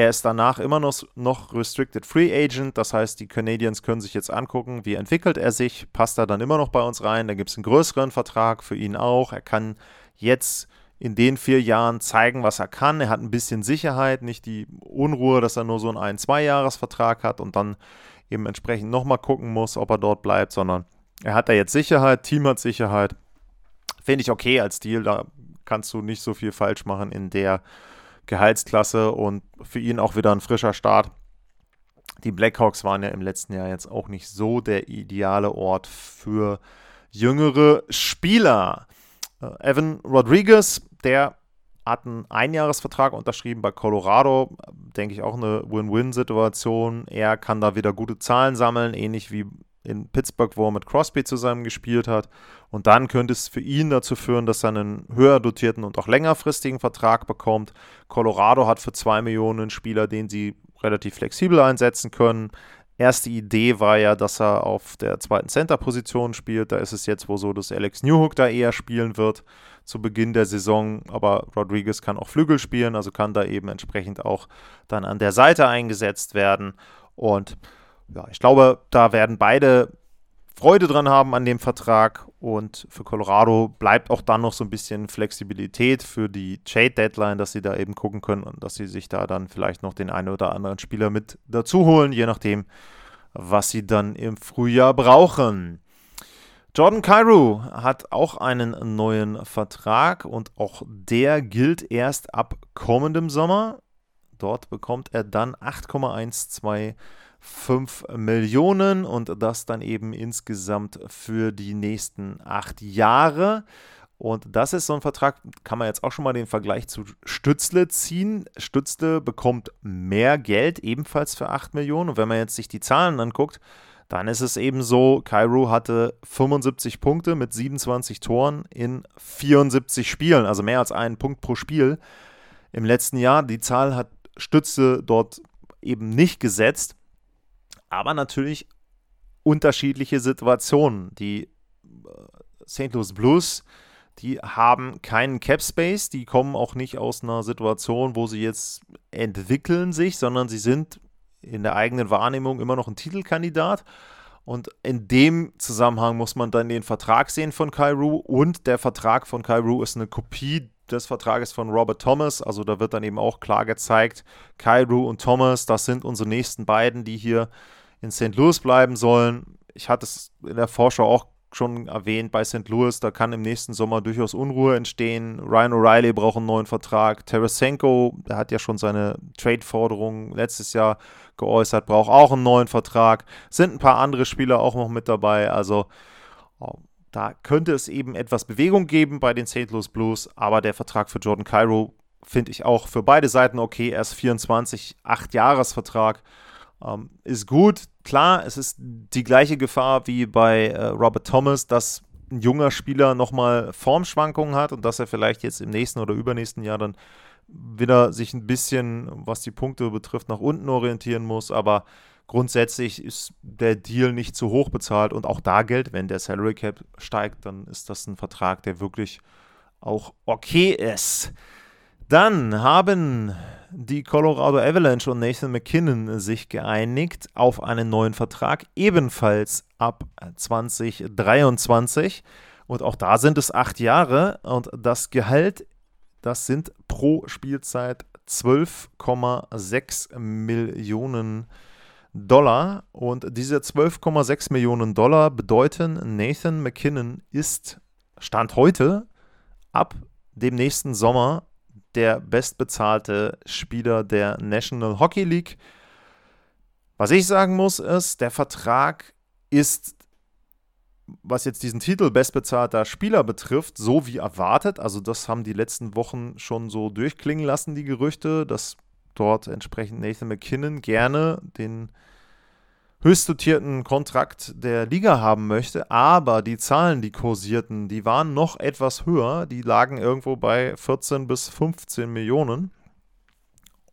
[0.00, 4.14] Er ist danach immer noch, noch Restricted Free Agent, das heißt, die Canadiens können sich
[4.14, 7.34] jetzt angucken, wie entwickelt er sich, passt er dann immer noch bei uns rein, da
[7.34, 9.76] gibt es einen größeren Vertrag für ihn auch, er kann
[10.16, 14.46] jetzt in den vier Jahren zeigen, was er kann, er hat ein bisschen Sicherheit, nicht
[14.46, 17.76] die Unruhe, dass er nur so einen ein-, zwei-Jahres-Vertrag hat und dann
[18.30, 20.86] eben entsprechend nochmal gucken muss, ob er dort bleibt, sondern
[21.24, 23.16] er hat da jetzt Sicherheit, Team hat Sicherheit,
[24.02, 25.26] finde ich okay als Deal, da
[25.66, 27.60] kannst du nicht so viel falsch machen in der
[28.26, 31.10] Gehaltsklasse und für ihn auch wieder ein frischer Start.
[32.24, 36.60] Die Blackhawks waren ja im letzten Jahr jetzt auch nicht so der ideale Ort für
[37.10, 38.86] jüngere Spieler.
[39.40, 41.36] Äh, Evan Rodriguez, der
[41.86, 44.56] hat einen Einjahresvertrag unterschrieben bei Colorado.
[44.72, 47.06] Denke ich auch eine Win-Win-Situation.
[47.08, 49.46] Er kann da wieder gute Zahlen sammeln, ähnlich wie
[49.82, 52.28] in Pittsburgh, wo er mit Crosby zusammen gespielt hat.
[52.70, 56.06] Und dann könnte es für ihn dazu führen, dass er einen höher dotierten und auch
[56.06, 57.72] längerfristigen Vertrag bekommt.
[58.08, 62.50] Colorado hat für zwei Millionen einen Spieler, den sie relativ flexibel einsetzen können.
[62.98, 66.70] Erste Idee war ja, dass er auf der zweiten Center-Position spielt.
[66.70, 69.42] Da ist es jetzt wohl so, dass Alex Newhook da eher spielen wird
[69.84, 71.02] zu Beginn der Saison.
[71.08, 74.48] Aber Rodriguez kann auch Flügel spielen, also kann da eben entsprechend auch
[74.86, 76.74] dann an der Seite eingesetzt werden.
[77.16, 77.56] Und
[78.14, 79.92] ja, ich glaube, da werden beide
[80.60, 84.70] Freude dran haben an dem Vertrag und für Colorado bleibt auch dann noch so ein
[84.70, 89.08] bisschen Flexibilität für die Trade-Deadline, dass sie da eben gucken können und dass sie sich
[89.08, 92.66] da dann vielleicht noch den einen oder anderen Spieler mit dazu holen, je nachdem,
[93.32, 95.80] was sie dann im Frühjahr brauchen.
[96.76, 103.78] Jordan Cairo hat auch einen neuen Vertrag und auch der gilt erst ab kommendem Sommer.
[104.38, 106.94] Dort bekommt er dann 8,12
[107.40, 113.64] 5 Millionen und das dann eben insgesamt für die nächsten acht Jahre.
[114.18, 117.04] Und das ist so ein Vertrag, kann man jetzt auch schon mal den Vergleich zu
[117.24, 118.44] Stützle ziehen.
[118.58, 122.10] Stützle bekommt mehr Geld, ebenfalls für 8 Millionen.
[122.10, 123.60] Und wenn man jetzt sich die Zahlen anguckt,
[124.10, 130.44] dann ist es eben so, Cairo hatte 75 Punkte mit 27 Toren in 74 Spielen,
[130.44, 131.98] also mehr als einen Punkt pro Spiel
[132.72, 133.42] im letzten Jahr.
[133.42, 135.40] Die Zahl hat Stütze dort
[135.80, 136.96] eben nicht gesetzt
[137.90, 138.66] aber natürlich
[139.42, 141.14] unterschiedliche Situationen.
[141.16, 141.48] Die äh,
[142.66, 142.94] St.
[142.94, 143.64] Louis Blues,
[144.18, 148.82] die haben keinen Cap Space, die kommen auch nicht aus einer Situation, wo sie jetzt
[149.10, 151.00] entwickeln sich, sondern sie sind
[151.42, 153.84] in der eigenen Wahrnehmung immer noch ein Titelkandidat.
[154.44, 159.26] Und in dem Zusammenhang muss man dann den Vertrag sehen von Kairu und der Vertrag
[159.26, 162.42] von Kairu ist eine Kopie des Vertrages von Robert Thomas.
[162.42, 164.24] Also da wird dann eben auch klar gezeigt,
[164.58, 167.48] Cairo und Thomas, das sind unsere nächsten beiden, die hier
[168.00, 168.34] in St.
[168.36, 169.58] Louis bleiben sollen.
[169.74, 172.68] Ich hatte es in der Vorschau auch schon erwähnt bei St.
[172.68, 175.40] Louis, da kann im nächsten Sommer durchaus Unruhe entstehen.
[175.40, 177.26] Ryan O'Reilly braucht einen neuen Vertrag.
[177.26, 180.98] Tarasenko, der hat ja schon seine Trade-Forderungen letztes Jahr
[181.36, 183.24] geäußert, braucht auch einen neuen Vertrag.
[183.50, 185.50] Sind ein paar andere Spieler auch noch mit dabei.
[185.50, 185.86] Also
[186.60, 186.74] oh,
[187.10, 189.70] da könnte es eben etwas Bewegung geben bei den St.
[189.70, 193.90] Louis Blues, aber der Vertrag für Jordan Cairo finde ich auch für beide Seiten okay.
[193.90, 196.22] Er ist 24, 8 Jahresvertrag.
[196.84, 197.84] Ähm, ist gut.
[198.04, 203.14] Klar, es ist die gleiche Gefahr wie bei äh, Robert Thomas, dass ein junger Spieler
[203.14, 206.96] nochmal Formschwankungen hat und dass er vielleicht jetzt im nächsten oder übernächsten Jahr dann
[207.48, 211.50] wieder sich ein bisschen, was die Punkte betrifft, nach unten orientieren muss.
[211.50, 211.84] Aber
[212.26, 216.54] grundsätzlich ist der Deal nicht zu hoch bezahlt und auch da gilt, wenn der Salary
[216.54, 219.20] Cap steigt, dann ist das ein Vertrag, der wirklich
[219.80, 221.32] auch okay ist.
[222.10, 223.36] Dann haben
[223.70, 230.02] die Colorado Avalanche und Nathan McKinnon sich geeinigt auf einen neuen Vertrag, ebenfalls ab
[230.34, 232.24] 2023.
[232.66, 235.68] Und auch da sind es acht Jahre und das Gehalt,
[236.20, 241.46] das sind pro Spielzeit 12,6 Millionen
[242.12, 242.82] Dollar.
[242.90, 247.80] Und diese 12,6 Millionen Dollar bedeuten, Nathan McKinnon ist
[248.18, 249.06] Stand heute
[249.70, 249.94] ab
[250.34, 251.44] dem nächsten Sommer
[251.94, 255.58] der bestbezahlte Spieler der National Hockey League.
[256.96, 259.14] Was ich sagen muss, ist, der Vertrag
[259.48, 259.96] ist,
[261.22, 264.78] was jetzt diesen Titel bestbezahlter Spieler betrifft, so wie erwartet.
[264.78, 268.76] Also das haben die letzten Wochen schon so durchklingen lassen, die Gerüchte, dass
[269.14, 271.90] dort entsprechend Nathan McKinnon gerne den
[273.02, 278.60] höchst dotierten Kontrakt der Liga haben möchte, aber die Zahlen, die kursierten, die waren noch
[278.60, 282.72] etwas höher, die lagen irgendwo bei 14 bis 15 Millionen.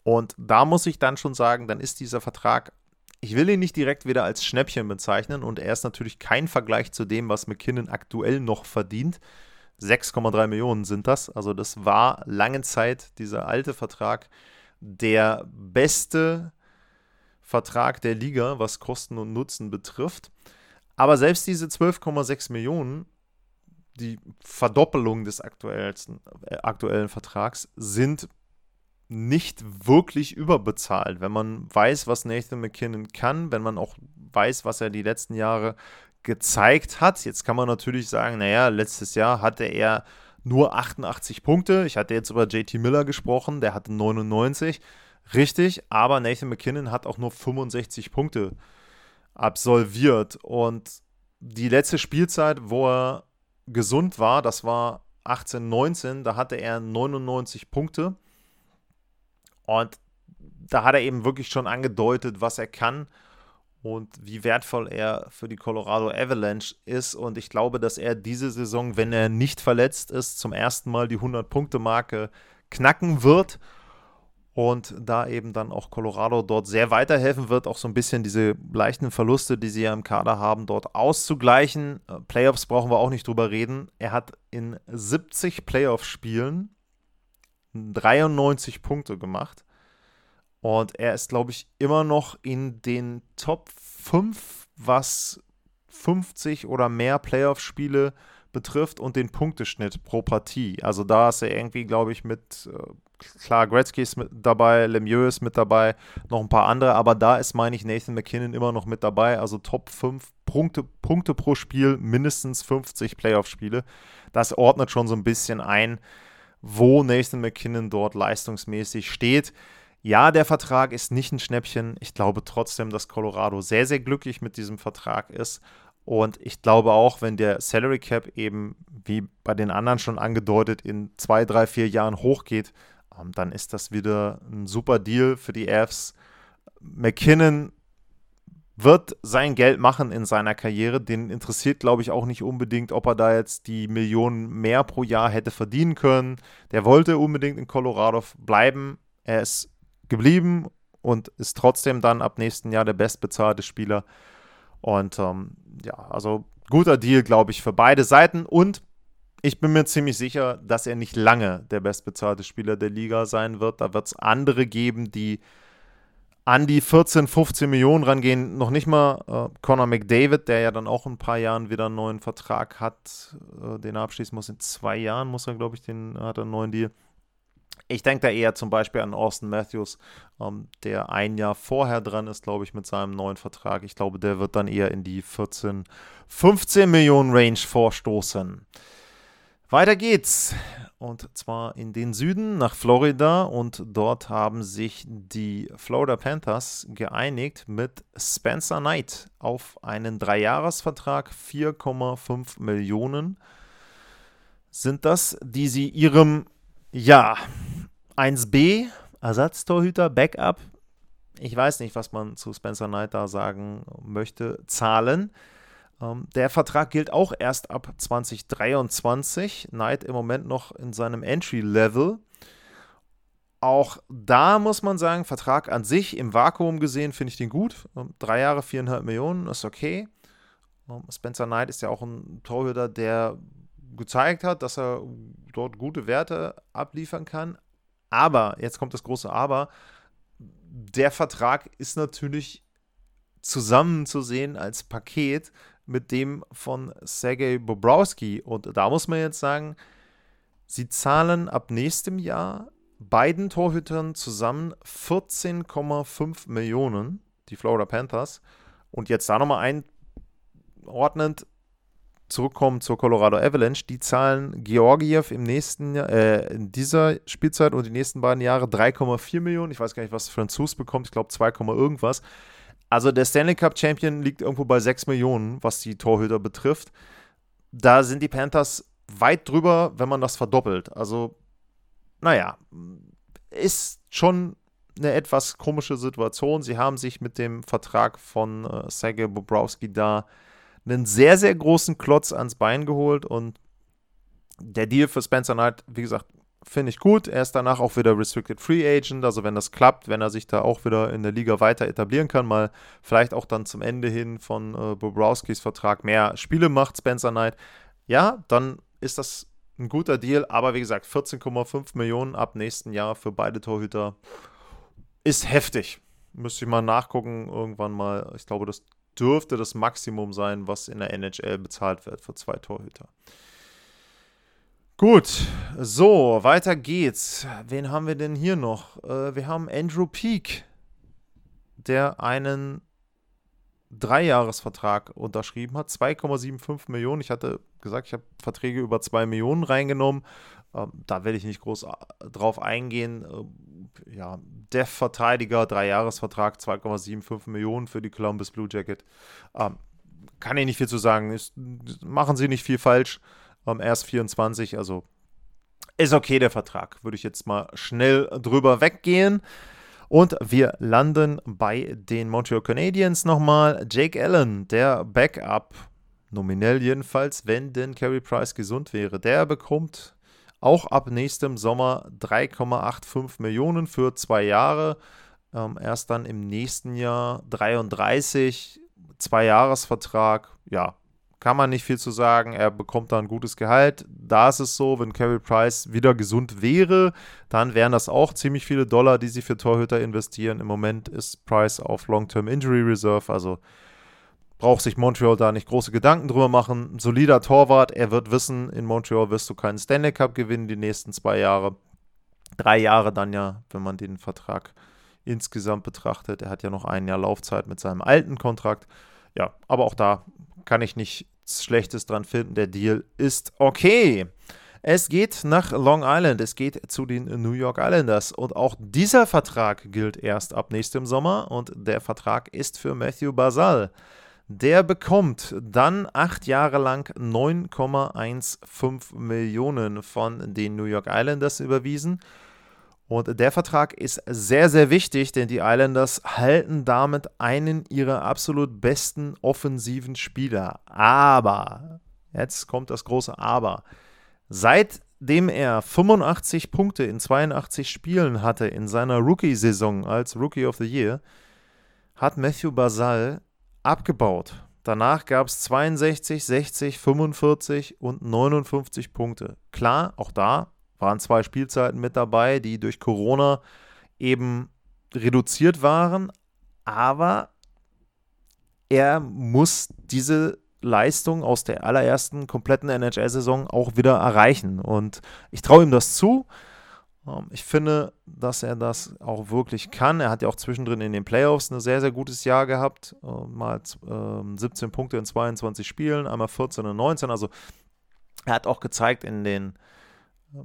[0.03, 2.73] Und da muss ich dann schon sagen, dann ist dieser Vertrag,
[3.19, 6.91] ich will ihn nicht direkt wieder als Schnäppchen bezeichnen und er ist natürlich kein Vergleich
[6.91, 9.19] zu dem, was McKinnon aktuell noch verdient.
[9.81, 11.29] 6,3 Millionen sind das.
[11.29, 14.29] Also das war lange Zeit dieser alte Vertrag
[14.79, 16.51] der beste
[17.47, 20.31] Vertrag der Liga, was Kosten und Nutzen betrifft.
[20.97, 23.05] Aber selbst diese 12,6 Millionen,
[23.97, 28.27] die Verdoppelung des aktuellsten, äh, aktuellen Vertrags, sind
[29.07, 33.95] nicht wirklich überbezahlt, wenn man weiß, was Nathan McKinnon kann, wenn man auch
[34.33, 35.77] weiß, was er die letzten Jahre
[36.23, 37.23] gezeigt hat.
[37.23, 40.03] Jetzt kann man natürlich sagen, naja, letztes Jahr hatte er
[40.43, 41.85] nur 88 Punkte.
[41.85, 44.81] Ich hatte jetzt über JT Miller gesprochen, der hatte 99.
[45.33, 48.51] Richtig, aber Nathan McKinnon hat auch nur 65 Punkte
[49.33, 50.37] absolviert.
[50.41, 51.01] Und
[51.39, 53.23] die letzte Spielzeit, wo er
[53.67, 58.15] gesund war, das war 18, 19, da hatte er 99 Punkte.
[59.65, 59.99] Und
[60.39, 63.07] da hat er eben wirklich schon angedeutet, was er kann
[63.83, 67.15] und wie wertvoll er für die Colorado Avalanche ist.
[67.15, 71.07] Und ich glaube, dass er diese Saison, wenn er nicht verletzt ist, zum ersten Mal
[71.07, 72.29] die 100-Punkte-Marke
[72.69, 73.59] knacken wird
[74.57, 78.55] und da eben dann auch Colorado dort sehr weiterhelfen wird, auch so ein bisschen diese
[78.73, 81.99] leichten Verluste, die sie ja im Kader haben, dort auszugleichen.
[82.07, 83.91] Äh, Playoffs brauchen wir auch nicht drüber reden.
[83.99, 86.75] Er hat in 70 Playoff-Spielen
[87.75, 89.63] 93 Punkte gemacht.
[90.61, 95.39] Und er ist, glaube ich, immer noch in den Top 5, was
[95.87, 98.11] 50 oder mehr Playoff-Spiele
[98.53, 100.81] betrifft und den Punkteschnitt pro Partie.
[100.81, 102.79] Also da ist er irgendwie, glaube ich, mit äh,
[103.19, 105.95] klar, Gretzky ist mit dabei, Lemieux ist mit dabei,
[106.29, 109.39] noch ein paar andere, aber da ist, meine ich, Nathan McKinnon immer noch mit dabei.
[109.39, 113.83] Also Top 5 Punkte, Punkte pro Spiel, mindestens 50 Playoff-Spiele.
[114.31, 115.99] Das ordnet schon so ein bisschen ein,
[116.61, 119.53] wo Nathan McKinnon dort leistungsmäßig steht.
[120.01, 121.95] Ja, der Vertrag ist nicht ein Schnäppchen.
[121.99, 125.61] Ich glaube trotzdem, dass Colorado sehr, sehr glücklich mit diesem Vertrag ist.
[126.05, 130.81] Und ich glaube auch, wenn der Salary Cap eben, wie bei den anderen schon angedeutet,
[130.81, 132.71] in zwei, drei, vier Jahren hochgeht,
[133.31, 136.13] dann ist das wieder ein super Deal für die Avs.
[136.79, 137.71] McKinnon
[138.77, 141.01] wird sein Geld machen in seiner Karriere.
[141.01, 145.01] Den interessiert, glaube ich, auch nicht unbedingt, ob er da jetzt die Millionen mehr pro
[145.03, 146.37] Jahr hätte verdienen können.
[146.71, 148.99] Der wollte unbedingt in Colorado bleiben.
[149.23, 149.69] Er ist
[150.09, 150.67] geblieben
[151.01, 154.05] und ist trotzdem dann ab nächsten Jahr der bestbezahlte Spieler.
[154.81, 158.45] Und ähm, ja, also guter Deal, glaube ich, für beide Seiten.
[158.45, 158.83] Und
[159.41, 163.59] ich bin mir ziemlich sicher, dass er nicht lange der bestbezahlte Spieler der Liga sein
[163.59, 163.81] wird.
[163.81, 165.39] Da wird es andere geben, die
[166.47, 168.57] an die 14, 15 Millionen rangehen.
[168.57, 171.87] Noch nicht mal äh, Conor McDavid, der ja dann auch in ein paar Jahren wieder
[171.87, 174.49] einen neuen Vertrag hat, äh, den er abschließen muss.
[174.49, 176.91] In zwei Jahren muss er, glaube ich, den hat er einen neuen Deal.
[177.89, 179.97] Ich denke da eher zum Beispiel an Austin Matthews,
[180.39, 183.83] ähm, der ein Jahr vorher dran ist, glaube ich, mit seinem neuen Vertrag.
[183.83, 185.83] Ich glaube, der wird dann eher in die 14,
[186.27, 188.65] 15 Millionen Range vorstoßen.
[189.69, 190.55] Weiter geht's.
[190.99, 193.43] Und zwar in den Süden nach Florida.
[193.43, 202.61] Und dort haben sich die Florida Panthers geeinigt mit Spencer Knight auf einen Dreijahresvertrag, 4,5
[202.61, 203.37] Millionen.
[204.71, 206.45] Sind das, die sie ihrem,
[206.91, 207.37] ja,
[208.15, 208.85] 1B,
[209.21, 210.59] Ersatztorhüter, Backup,
[211.39, 215.31] ich weiß nicht, was man zu Spencer Knight da sagen möchte, zahlen.
[216.01, 219.69] Ähm, der Vertrag gilt auch erst ab 2023.
[219.71, 222.19] Knight im Moment noch in seinem Entry-Level.
[223.59, 227.87] Auch da muss man sagen, Vertrag an sich im Vakuum gesehen finde ich den gut.
[227.95, 230.07] Ähm, drei Jahre, viereinhalb Millionen ist okay.
[230.89, 233.37] Ähm, Spencer Knight ist ja auch ein Torhüter, der
[233.95, 235.01] gezeigt hat, dass er
[235.53, 237.57] dort gute Werte abliefern kann.
[238.11, 239.69] Aber, jetzt kommt das große Aber,
[240.39, 242.63] der Vertrag ist natürlich
[243.41, 245.51] zusammenzusehen als Paket
[245.87, 248.41] mit dem von Sergei Bobrowski.
[248.41, 249.75] Und da muss man jetzt sagen,
[250.65, 252.69] sie zahlen ab nächstem Jahr
[252.99, 258.41] beiden Torhütern zusammen 14,5 Millionen, die Florida Panthers.
[258.91, 259.83] Und jetzt da nochmal
[260.83, 261.45] einordnend
[262.29, 263.85] zurückkommen zur Colorado Avalanche.
[263.85, 268.65] Die zahlen Georgiev im nächsten Jahr, äh, in dieser Spielzeit und die nächsten beiden Jahre
[268.65, 269.71] 3,4 Millionen.
[269.71, 271.07] Ich weiß gar nicht, was Franzus bekommt.
[271.07, 272.21] Ich glaube 2, irgendwas.
[272.89, 276.91] Also der Stanley Cup Champion liegt irgendwo bei 6 Millionen, was die Torhüter betrifft.
[277.71, 280.95] Da sind die Panthers weit drüber, wenn man das verdoppelt.
[280.95, 281.35] Also,
[282.21, 282.57] naja,
[283.49, 284.55] ist schon
[284.97, 286.61] eine etwas komische Situation.
[286.61, 290.25] Sie haben sich mit dem Vertrag von äh, Sergei Bobrowski da
[290.85, 293.59] einen sehr, sehr großen Klotz ans Bein geholt und
[294.59, 296.25] der Deal für Spencer Knight, wie gesagt,
[296.67, 297.27] finde ich gut.
[297.27, 299.23] Er ist danach auch wieder Restricted Free Agent.
[299.23, 302.27] Also wenn das klappt, wenn er sich da auch wieder in der Liga weiter etablieren
[302.27, 306.97] kann, mal vielleicht auch dann zum Ende hin von äh, Bobrowskis Vertrag mehr Spiele macht,
[306.97, 307.55] Spencer Knight,
[308.05, 309.47] ja, dann ist das
[309.79, 310.45] ein guter Deal.
[310.49, 314.15] Aber wie gesagt, 14,5 Millionen ab nächsten Jahr für beide Torhüter
[315.23, 316.01] ist heftig.
[316.33, 318.31] Müsste ich mal nachgucken irgendwann mal.
[318.35, 318.83] Ich glaube, das
[319.19, 323.07] dürfte das Maximum sein, was in der NHL bezahlt wird für zwei Torhüter.
[324.99, 325.45] Gut,
[325.77, 327.45] so, weiter geht's.
[327.67, 328.97] Wen haben wir denn hier noch?
[329.03, 330.63] Äh, wir haben Andrew Peak,
[331.75, 332.81] der einen
[333.91, 337.21] Dreijahresvertrag unterschrieben hat, 2,75 Millionen.
[337.21, 340.25] Ich hatte gesagt, ich habe Verträge über 2 Millionen reingenommen.
[340.73, 343.23] Ähm, da werde ich nicht groß äh, drauf eingehen.
[343.23, 344.39] Äh, ja,
[344.73, 349.05] Def-Verteidiger, Dreijahresvertrag, 2,75 Millionen für die Columbus Blue Jacket.
[349.53, 349.77] Ähm,
[350.39, 351.29] kann ich nicht viel zu sagen.
[351.29, 351.53] Ist,
[352.03, 353.19] machen sie nicht viel falsch
[353.67, 355.03] ähm, erst 24, also
[355.97, 357.03] ist okay der Vertrag.
[357.03, 359.41] Würde ich jetzt mal schnell drüber weggehen.
[360.09, 363.85] Und wir landen bei den Montreal Canadiens nochmal.
[363.91, 365.73] Jake Allen, der Backup,
[366.31, 370.15] nominell jedenfalls, wenn denn Carey Price gesund wäre, der bekommt
[370.59, 374.97] auch ab nächstem Sommer 3,85 Millionen für zwei Jahre.
[375.53, 378.79] Ähm, erst dann im nächsten Jahr 33,
[379.17, 380.49] zwei Jahresvertrag.
[380.69, 380.95] Ja,
[381.39, 382.53] kann man nicht viel zu sagen.
[382.53, 384.05] Er bekommt da ein gutes Gehalt.
[384.09, 387.13] Da ist es so, wenn Carey Price wieder gesund wäre,
[387.49, 390.59] dann wären das auch ziemlich viele Dollar, die sie für Torhüter investieren.
[390.59, 393.59] Im Moment ist Price auf Long-Term Injury Reserve, also
[394.57, 396.95] braucht sich Montreal da nicht große Gedanken drüber machen.
[396.95, 400.75] Ein solider Torwart, er wird wissen, in Montreal wirst du keinen Stanley Cup gewinnen die
[400.75, 401.75] nächsten zwei Jahre.
[402.57, 404.73] Drei Jahre dann ja, wenn man den Vertrag
[405.25, 406.41] insgesamt betrachtet.
[406.41, 408.87] Er hat ja noch ein Jahr Laufzeit mit seinem alten Kontrakt.
[409.35, 410.23] Ja, aber auch da
[410.67, 412.53] kann ich nichts Schlechtes dran finden.
[412.53, 414.27] Der Deal ist okay.
[414.83, 419.25] Es geht nach Long Island, es geht zu den New York Islanders und auch dieser
[419.25, 423.91] Vertrag gilt erst ab nächstem Sommer und der Vertrag ist für Matthew Basal.
[424.49, 432.19] Der bekommt dann acht Jahre lang 9,15 Millionen von den New York Islanders überwiesen
[433.07, 438.81] und der Vertrag ist sehr, sehr wichtig, denn die Islanders halten damit einen ihrer absolut
[438.81, 440.81] besten offensiven Spieler.
[440.85, 442.01] Aber,
[442.33, 443.83] jetzt kommt das große Aber.
[444.49, 450.85] Seitdem er 85 Punkte in 82 Spielen hatte in seiner Rookie-Saison als Rookie of the
[450.85, 451.21] Year,
[452.15, 453.41] hat Matthew Basal
[453.83, 454.53] abgebaut.
[454.83, 459.55] Danach gab es 62, 60, 45 und 59 Punkte.
[459.71, 463.61] Klar, auch da waren zwei Spielzeiten mit dabei, die durch Corona
[464.19, 464.69] eben
[465.13, 466.31] reduziert waren,
[466.85, 467.49] aber
[468.89, 474.79] er muss diese Leistung aus der allerersten kompletten NHL-Saison auch wieder erreichen.
[474.79, 475.21] Und
[475.51, 476.45] ich traue ihm das zu.
[477.27, 480.19] Ähm, ich finde, dass er das auch wirklich kann.
[480.19, 483.15] Er hat ja auch zwischendrin in den Playoffs ein sehr, sehr gutes Jahr gehabt.
[483.23, 487.29] Ähm, mal 17 ähm, Punkte in 22 Spielen, einmal 14 und 19.
[487.29, 487.49] Also
[488.45, 489.73] er hat auch gezeigt in den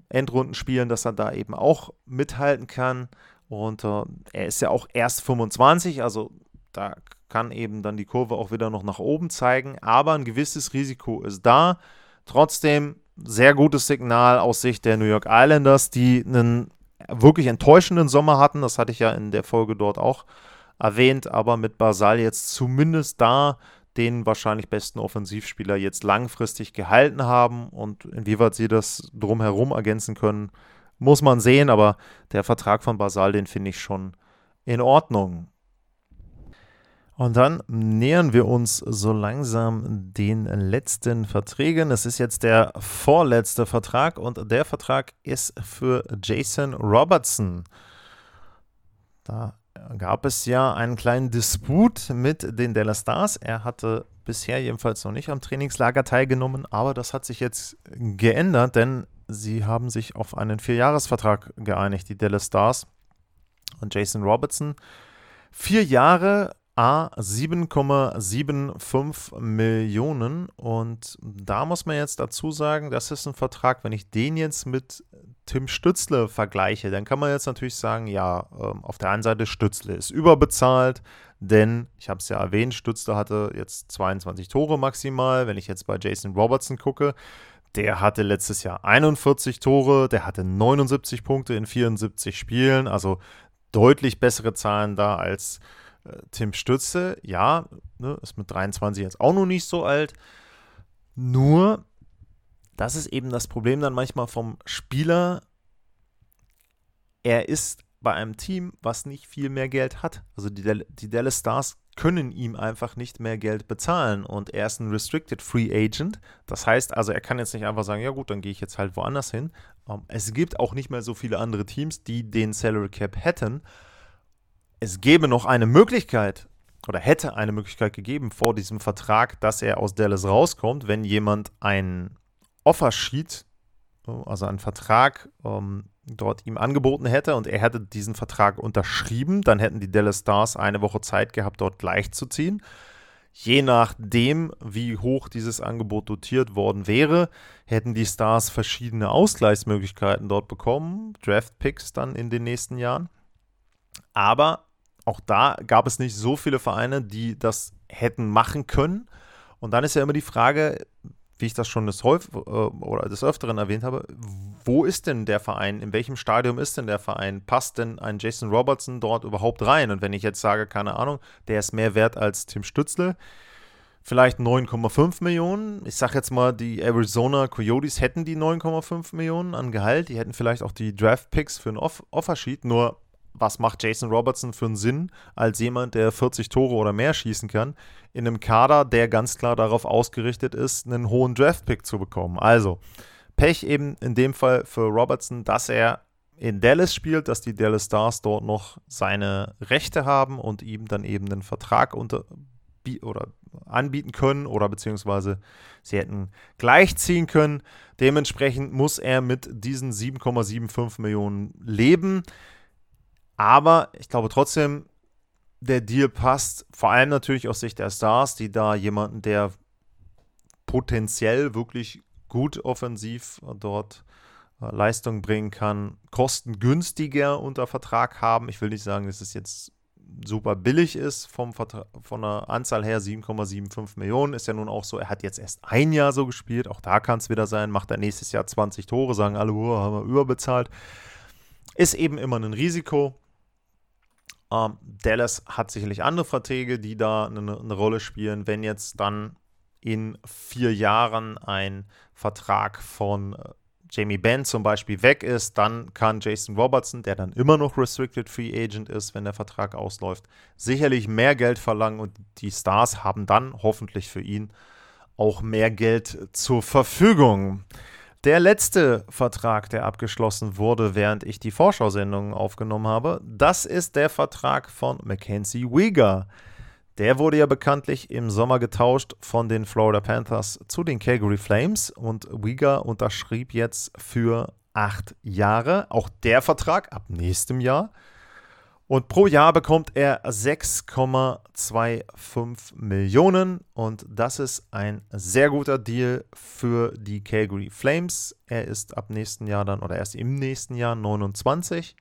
[0.09, 3.09] Endrundenspielen, dass er da eben auch mithalten kann.
[3.49, 6.31] Und äh, er ist ja auch erst 25, also
[6.73, 6.95] da
[7.29, 9.79] kann eben dann die Kurve auch wieder noch nach oben zeigen.
[9.81, 11.79] Aber ein gewisses Risiko ist da.
[12.27, 16.71] Trotzdem sehr gutes Signal aus Sicht der New York Islanders, die einen
[17.09, 18.63] wirklich enttäuschenden Sommer hatten.
[18.63, 20.25] Das hatte ich ja in der Folge dort auch
[20.79, 23.59] erwähnt, aber mit Basal jetzt zumindest da
[23.97, 30.51] den wahrscheinlich besten Offensivspieler jetzt langfristig gehalten haben und inwieweit sie das drumherum ergänzen können,
[30.99, 31.97] muss man sehen, aber
[32.33, 34.17] der Vertrag von Basal, den finde ich schon
[34.65, 35.49] in Ordnung.
[37.17, 41.91] Und dann nähern wir uns so langsam den letzten Verträgen.
[41.91, 47.65] Es ist jetzt der vorletzte Vertrag und der Vertrag ist für Jason Robertson.
[49.25, 49.55] Da
[49.99, 53.37] gab es ja einen kleinen Disput mit den Dallas Stars.
[53.37, 58.77] Er hatte bisher jedenfalls noch nicht am Trainingslager teilgenommen, aber das hat sich jetzt geändert,
[58.77, 62.87] denn sie haben sich auf einen Vierjahresvertrag geeinigt, die Dallas Stars
[63.81, 64.75] und Jason Robertson.
[65.51, 70.49] Vier Jahre, A 7,75 Millionen.
[70.57, 74.65] Und da muss man jetzt dazu sagen, das ist ein Vertrag, wenn ich den jetzt
[74.67, 75.05] mit
[75.47, 79.47] Tim Stützle vergleiche, dann kann man jetzt natürlich sagen, ja, ähm, auf der einen Seite
[79.47, 81.03] Stützle ist überbezahlt,
[81.41, 85.49] denn ich habe es ja erwähnt, Stützle hatte jetzt 22 Tore maximal.
[85.49, 87.15] Wenn ich jetzt bei Jason Robertson gucke,
[87.75, 93.19] der hatte letztes Jahr 41 Tore, der hatte 79 Punkte in 74 Spielen, also
[93.73, 95.59] deutlich bessere Zahlen da als
[96.05, 97.67] äh, Tim Stütze, ja,
[97.99, 100.13] ne, ist mit 23 jetzt auch noch nicht so alt.
[101.15, 101.85] Nur,
[102.77, 105.43] das ist eben das Problem dann manchmal vom Spieler.
[107.23, 110.25] Er ist bei einem Team, was nicht viel mehr Geld hat.
[110.37, 114.81] Also die, die Dallas Stars können ihm einfach nicht mehr Geld bezahlen und er ist
[114.81, 116.21] ein Restricted Free Agent.
[116.47, 118.79] Das heißt also, er kann jetzt nicht einfach sagen, ja gut, dann gehe ich jetzt
[118.79, 119.53] halt woanders hin.
[119.89, 123.63] Ähm, es gibt auch nicht mehr so viele andere Teams, die den Salary Cap hätten
[124.83, 126.49] es gäbe noch eine Möglichkeit
[126.89, 131.53] oder hätte eine Möglichkeit gegeben vor diesem Vertrag, dass er aus Dallas rauskommt, wenn jemand
[131.61, 132.17] ein
[132.65, 133.45] Offersheet,
[134.07, 139.59] also einen Vertrag ähm, dort ihm angeboten hätte und er hätte diesen Vertrag unterschrieben, dann
[139.59, 142.63] hätten die Dallas Stars eine Woche Zeit gehabt, dort gleichzuziehen.
[143.35, 147.31] Je nachdem, wie hoch dieses Angebot dotiert worden wäre,
[147.65, 153.09] hätten die Stars verschiedene Ausgleichsmöglichkeiten dort bekommen, Draft Picks dann in den nächsten Jahren.
[154.13, 154.67] Aber
[155.07, 159.09] auch da gab es nicht so viele Vereine, die das hätten machen können.
[159.61, 160.85] Und dann ist ja immer die Frage,
[161.43, 164.07] wie ich das schon des, Häuf äh, oder des Öfteren erwähnt habe,
[164.65, 165.81] wo ist denn der Verein?
[165.81, 167.45] In welchem Stadium ist denn der Verein?
[167.45, 169.91] Passt denn ein Jason Robertson dort überhaupt rein?
[169.91, 171.19] Und wenn ich jetzt sage, keine Ahnung,
[171.49, 173.17] der ist mehr wert als Tim Stützle,
[174.03, 175.85] vielleicht 9,5 Millionen.
[175.85, 180.09] Ich sage jetzt mal, die Arizona Coyotes hätten die 9,5 Millionen an Gehalt.
[180.09, 182.65] Die hätten vielleicht auch die Draft Picks für ein Off Offersheet.
[182.65, 182.99] Nur
[183.35, 187.49] was macht Jason Robertson für einen Sinn als jemand, der 40 Tore oder mehr schießen
[187.49, 187.75] kann,
[188.13, 192.39] in einem Kader, der ganz klar darauf ausgerichtet ist, einen hohen Draftpick zu bekommen.
[192.39, 192.79] Also
[193.37, 196.03] Pech eben in dem Fall für Robertson, dass er
[196.37, 201.05] in Dallas spielt, dass die Dallas Stars dort noch seine Rechte haben und ihm dann
[201.05, 202.25] eben einen Vertrag unter
[203.03, 203.29] oder
[203.67, 205.39] anbieten können oder beziehungsweise
[205.83, 207.63] sie hätten gleichziehen können.
[208.01, 212.23] Dementsprechend muss er mit diesen 7,75 Millionen leben.
[213.43, 214.87] Aber ich glaube trotzdem,
[215.59, 219.51] der Deal passt, vor allem natürlich aus Sicht der Stars, die da jemanden, der
[220.65, 224.05] potenziell wirklich gut offensiv dort
[224.61, 228.49] äh, Leistung bringen kann, kostengünstiger unter Vertrag haben.
[228.49, 229.73] Ich will nicht sagen, dass es jetzt
[230.25, 234.99] super billig ist vom von der Anzahl her 7,75 Millionen ist ja nun auch so,
[234.99, 237.91] er hat jetzt erst ein Jahr so gespielt, auch da kann es wieder sein, macht
[237.91, 240.71] er nächstes Jahr 20 Tore, sagen alle, haben wir überbezahlt.
[241.75, 243.17] Ist eben immer ein Risiko.
[244.53, 248.47] Ähm, Dallas hat sicherlich andere Verträge, die da eine, eine, Rolle spielen.
[248.47, 249.37] Wenn jetzt dann
[249.81, 253.39] in vier Jahren ein Vertrag von äh,
[253.91, 258.29] Jamie Benn zum Beispiel weg ist, dann kann Jason Robertson, der dann immer noch Restricted
[258.29, 260.25] Free Agent ist, wenn der Vertrag ausläuft,
[260.57, 264.51] sicherlich mehr Geld verlangen und die Stars haben dann hoffentlich für ihn
[265.17, 267.65] auch mehr Geld zur Verfügung.
[268.25, 274.09] Der letzte Vertrag, der abgeschlossen wurde, während ich die Vorschau-Sendung aufgenommen habe, das ist der
[274.09, 276.29] Vertrag von Mackenzie Weger.
[276.99, 281.91] Der wurde ja bekanntlich im Sommer getauscht von den Florida Panthers zu den Calgary Flames
[281.91, 285.87] und Weger unterschrieb jetzt für acht Jahre.
[285.89, 287.91] Auch der Vertrag ab nächstem Jahr
[288.87, 293.61] und pro Jahr bekommt er 6,25 Millionen.
[293.73, 298.37] Und das ist ein sehr guter Deal für die Calgary Flames.
[298.47, 301.97] Er ist ab nächsten Jahr dann, oder erst im nächsten Jahr 29.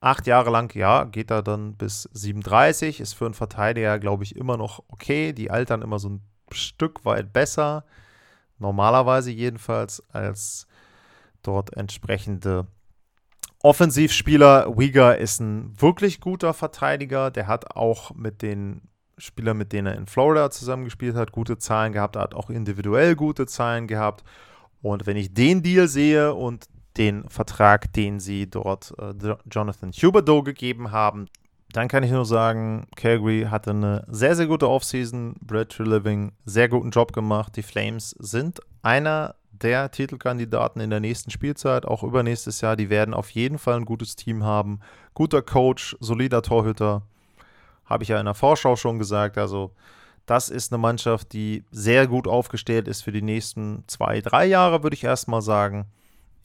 [0.00, 3.00] Acht Jahre lang, ja, geht er dann bis 37.
[3.00, 5.34] Ist für einen Verteidiger, glaube ich, immer noch okay.
[5.34, 7.84] Die altern immer so ein Stück weit besser.
[8.58, 10.66] Normalerweise jedenfalls als
[11.42, 12.66] dort entsprechende
[13.62, 17.30] Offensivspieler, Uyghur ist ein wirklich guter Verteidiger.
[17.30, 18.82] Der hat auch mit den
[19.18, 22.16] Spielern, mit denen er in Florida zusammengespielt hat, gute Zahlen gehabt.
[22.16, 24.24] Er hat auch individuell gute Zahlen gehabt.
[24.80, 29.12] Und wenn ich den Deal sehe und den Vertrag, den sie dort äh,
[29.50, 31.28] Jonathan Huberdeau gegeben haben,
[31.72, 35.36] dann kann ich nur sagen, Calgary hatte eine sehr, sehr gute Offseason.
[35.40, 37.56] Brad Treliving, sehr guten Job gemacht.
[37.56, 42.76] Die Flames sind einer der Titelkandidaten in der nächsten Spielzeit, auch übernächstes Jahr.
[42.76, 44.80] Die werden auf jeden Fall ein gutes Team haben.
[45.14, 47.02] Guter Coach, solider Torhüter.
[47.84, 49.38] Habe ich ja in der Vorschau schon gesagt.
[49.38, 49.72] Also,
[50.26, 54.82] das ist eine Mannschaft, die sehr gut aufgestellt ist für die nächsten zwei, drei Jahre,
[54.82, 55.86] würde ich erstmal sagen.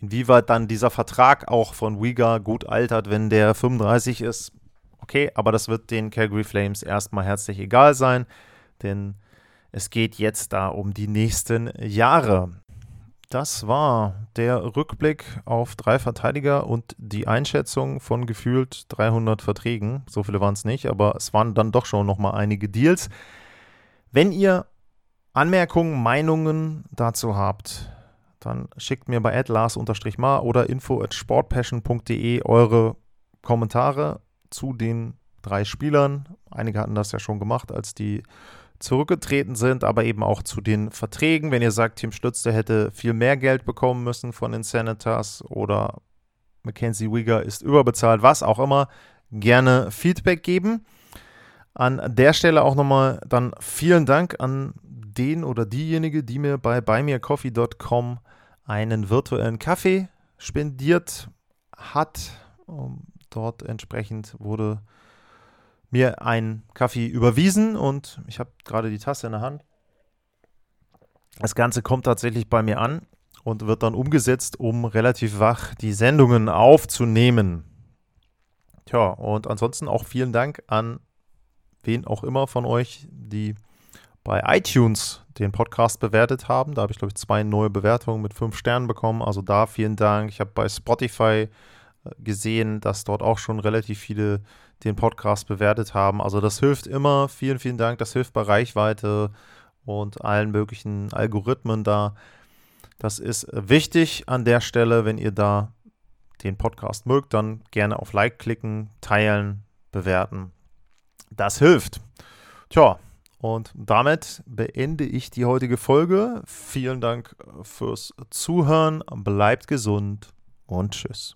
[0.02, 4.52] Inwieweit dann dieser Vertrag auch von Uyghur gut altert, wenn der 35 ist,
[5.00, 8.26] okay, aber das wird den Calgary Flames erstmal herzlich egal sein,
[8.82, 9.16] denn
[9.72, 12.50] es geht jetzt da um die nächsten Jahre.
[13.36, 20.04] Das war der Rückblick auf drei Verteidiger und die Einschätzung von gefühlt 300 Verträgen.
[20.08, 23.10] So viele waren es nicht, aber es waren dann doch schon nochmal einige Deals.
[24.10, 24.68] Wenn ihr
[25.34, 27.92] Anmerkungen, Meinungen dazu habt,
[28.40, 32.96] dann schickt mir bei lars-mar oder info at sportpassion.de eure
[33.42, 36.30] Kommentare zu den drei Spielern.
[36.52, 38.24] Einige hatten das ja schon gemacht, als die
[38.80, 41.52] zurückgetreten sind, aber eben auch zu den Verträgen.
[41.52, 46.02] Wenn ihr sagt, Tim Stütz, hätte viel mehr Geld bekommen müssen von den Senators oder
[46.64, 48.88] Mackenzie Wieger ist überbezahlt, was auch immer,
[49.32, 50.86] gerne Feedback geben.
[51.74, 56.82] An der Stelle auch nochmal dann vielen Dank an den oder diejenige, die mir bei
[56.82, 58.20] buymeacoffee.com
[58.66, 61.30] einen virtuellen Kaffee spendiert
[61.76, 62.32] hat.
[63.30, 64.82] Dort entsprechend wurde
[65.96, 69.64] mir einen Kaffee überwiesen und ich habe gerade die Tasse in der Hand.
[71.40, 73.08] Das Ganze kommt tatsächlich bei mir an
[73.46, 77.64] und wird dann umgesetzt, um relativ wach die Sendungen aufzunehmen.
[78.84, 81.00] Tja, und ansonsten auch vielen Dank an
[81.84, 83.56] wen auch immer von euch, die
[84.26, 86.74] bei iTunes den Podcast bewertet haben.
[86.74, 89.22] Da habe ich, glaube ich, zwei neue Bewertungen mit fünf Sternen bekommen.
[89.22, 90.30] Also da vielen Dank.
[90.30, 91.48] Ich habe bei Spotify äh,
[92.20, 94.42] gesehen, dass dort auch schon relativ viele
[94.86, 96.22] den Podcast bewertet haben.
[96.22, 97.28] Also das hilft immer.
[97.28, 97.98] Vielen, vielen Dank.
[98.00, 99.32] Das hilft bei Reichweite
[99.84, 102.16] und allen möglichen Algorithmen da.
[103.00, 105.74] Das ist wichtig an der Stelle, wenn ihr da
[106.44, 110.52] den Podcast mögt, dann gerne auf Like klicken, teilen, bewerten.
[111.32, 112.02] Das hilft.
[112.70, 113.00] Tja,
[113.40, 116.42] und damit beende ich die heutige Folge.
[116.46, 119.04] Vielen Dank fürs Zuhören.
[119.08, 120.30] Bleibt gesund
[120.66, 121.36] und tschüss.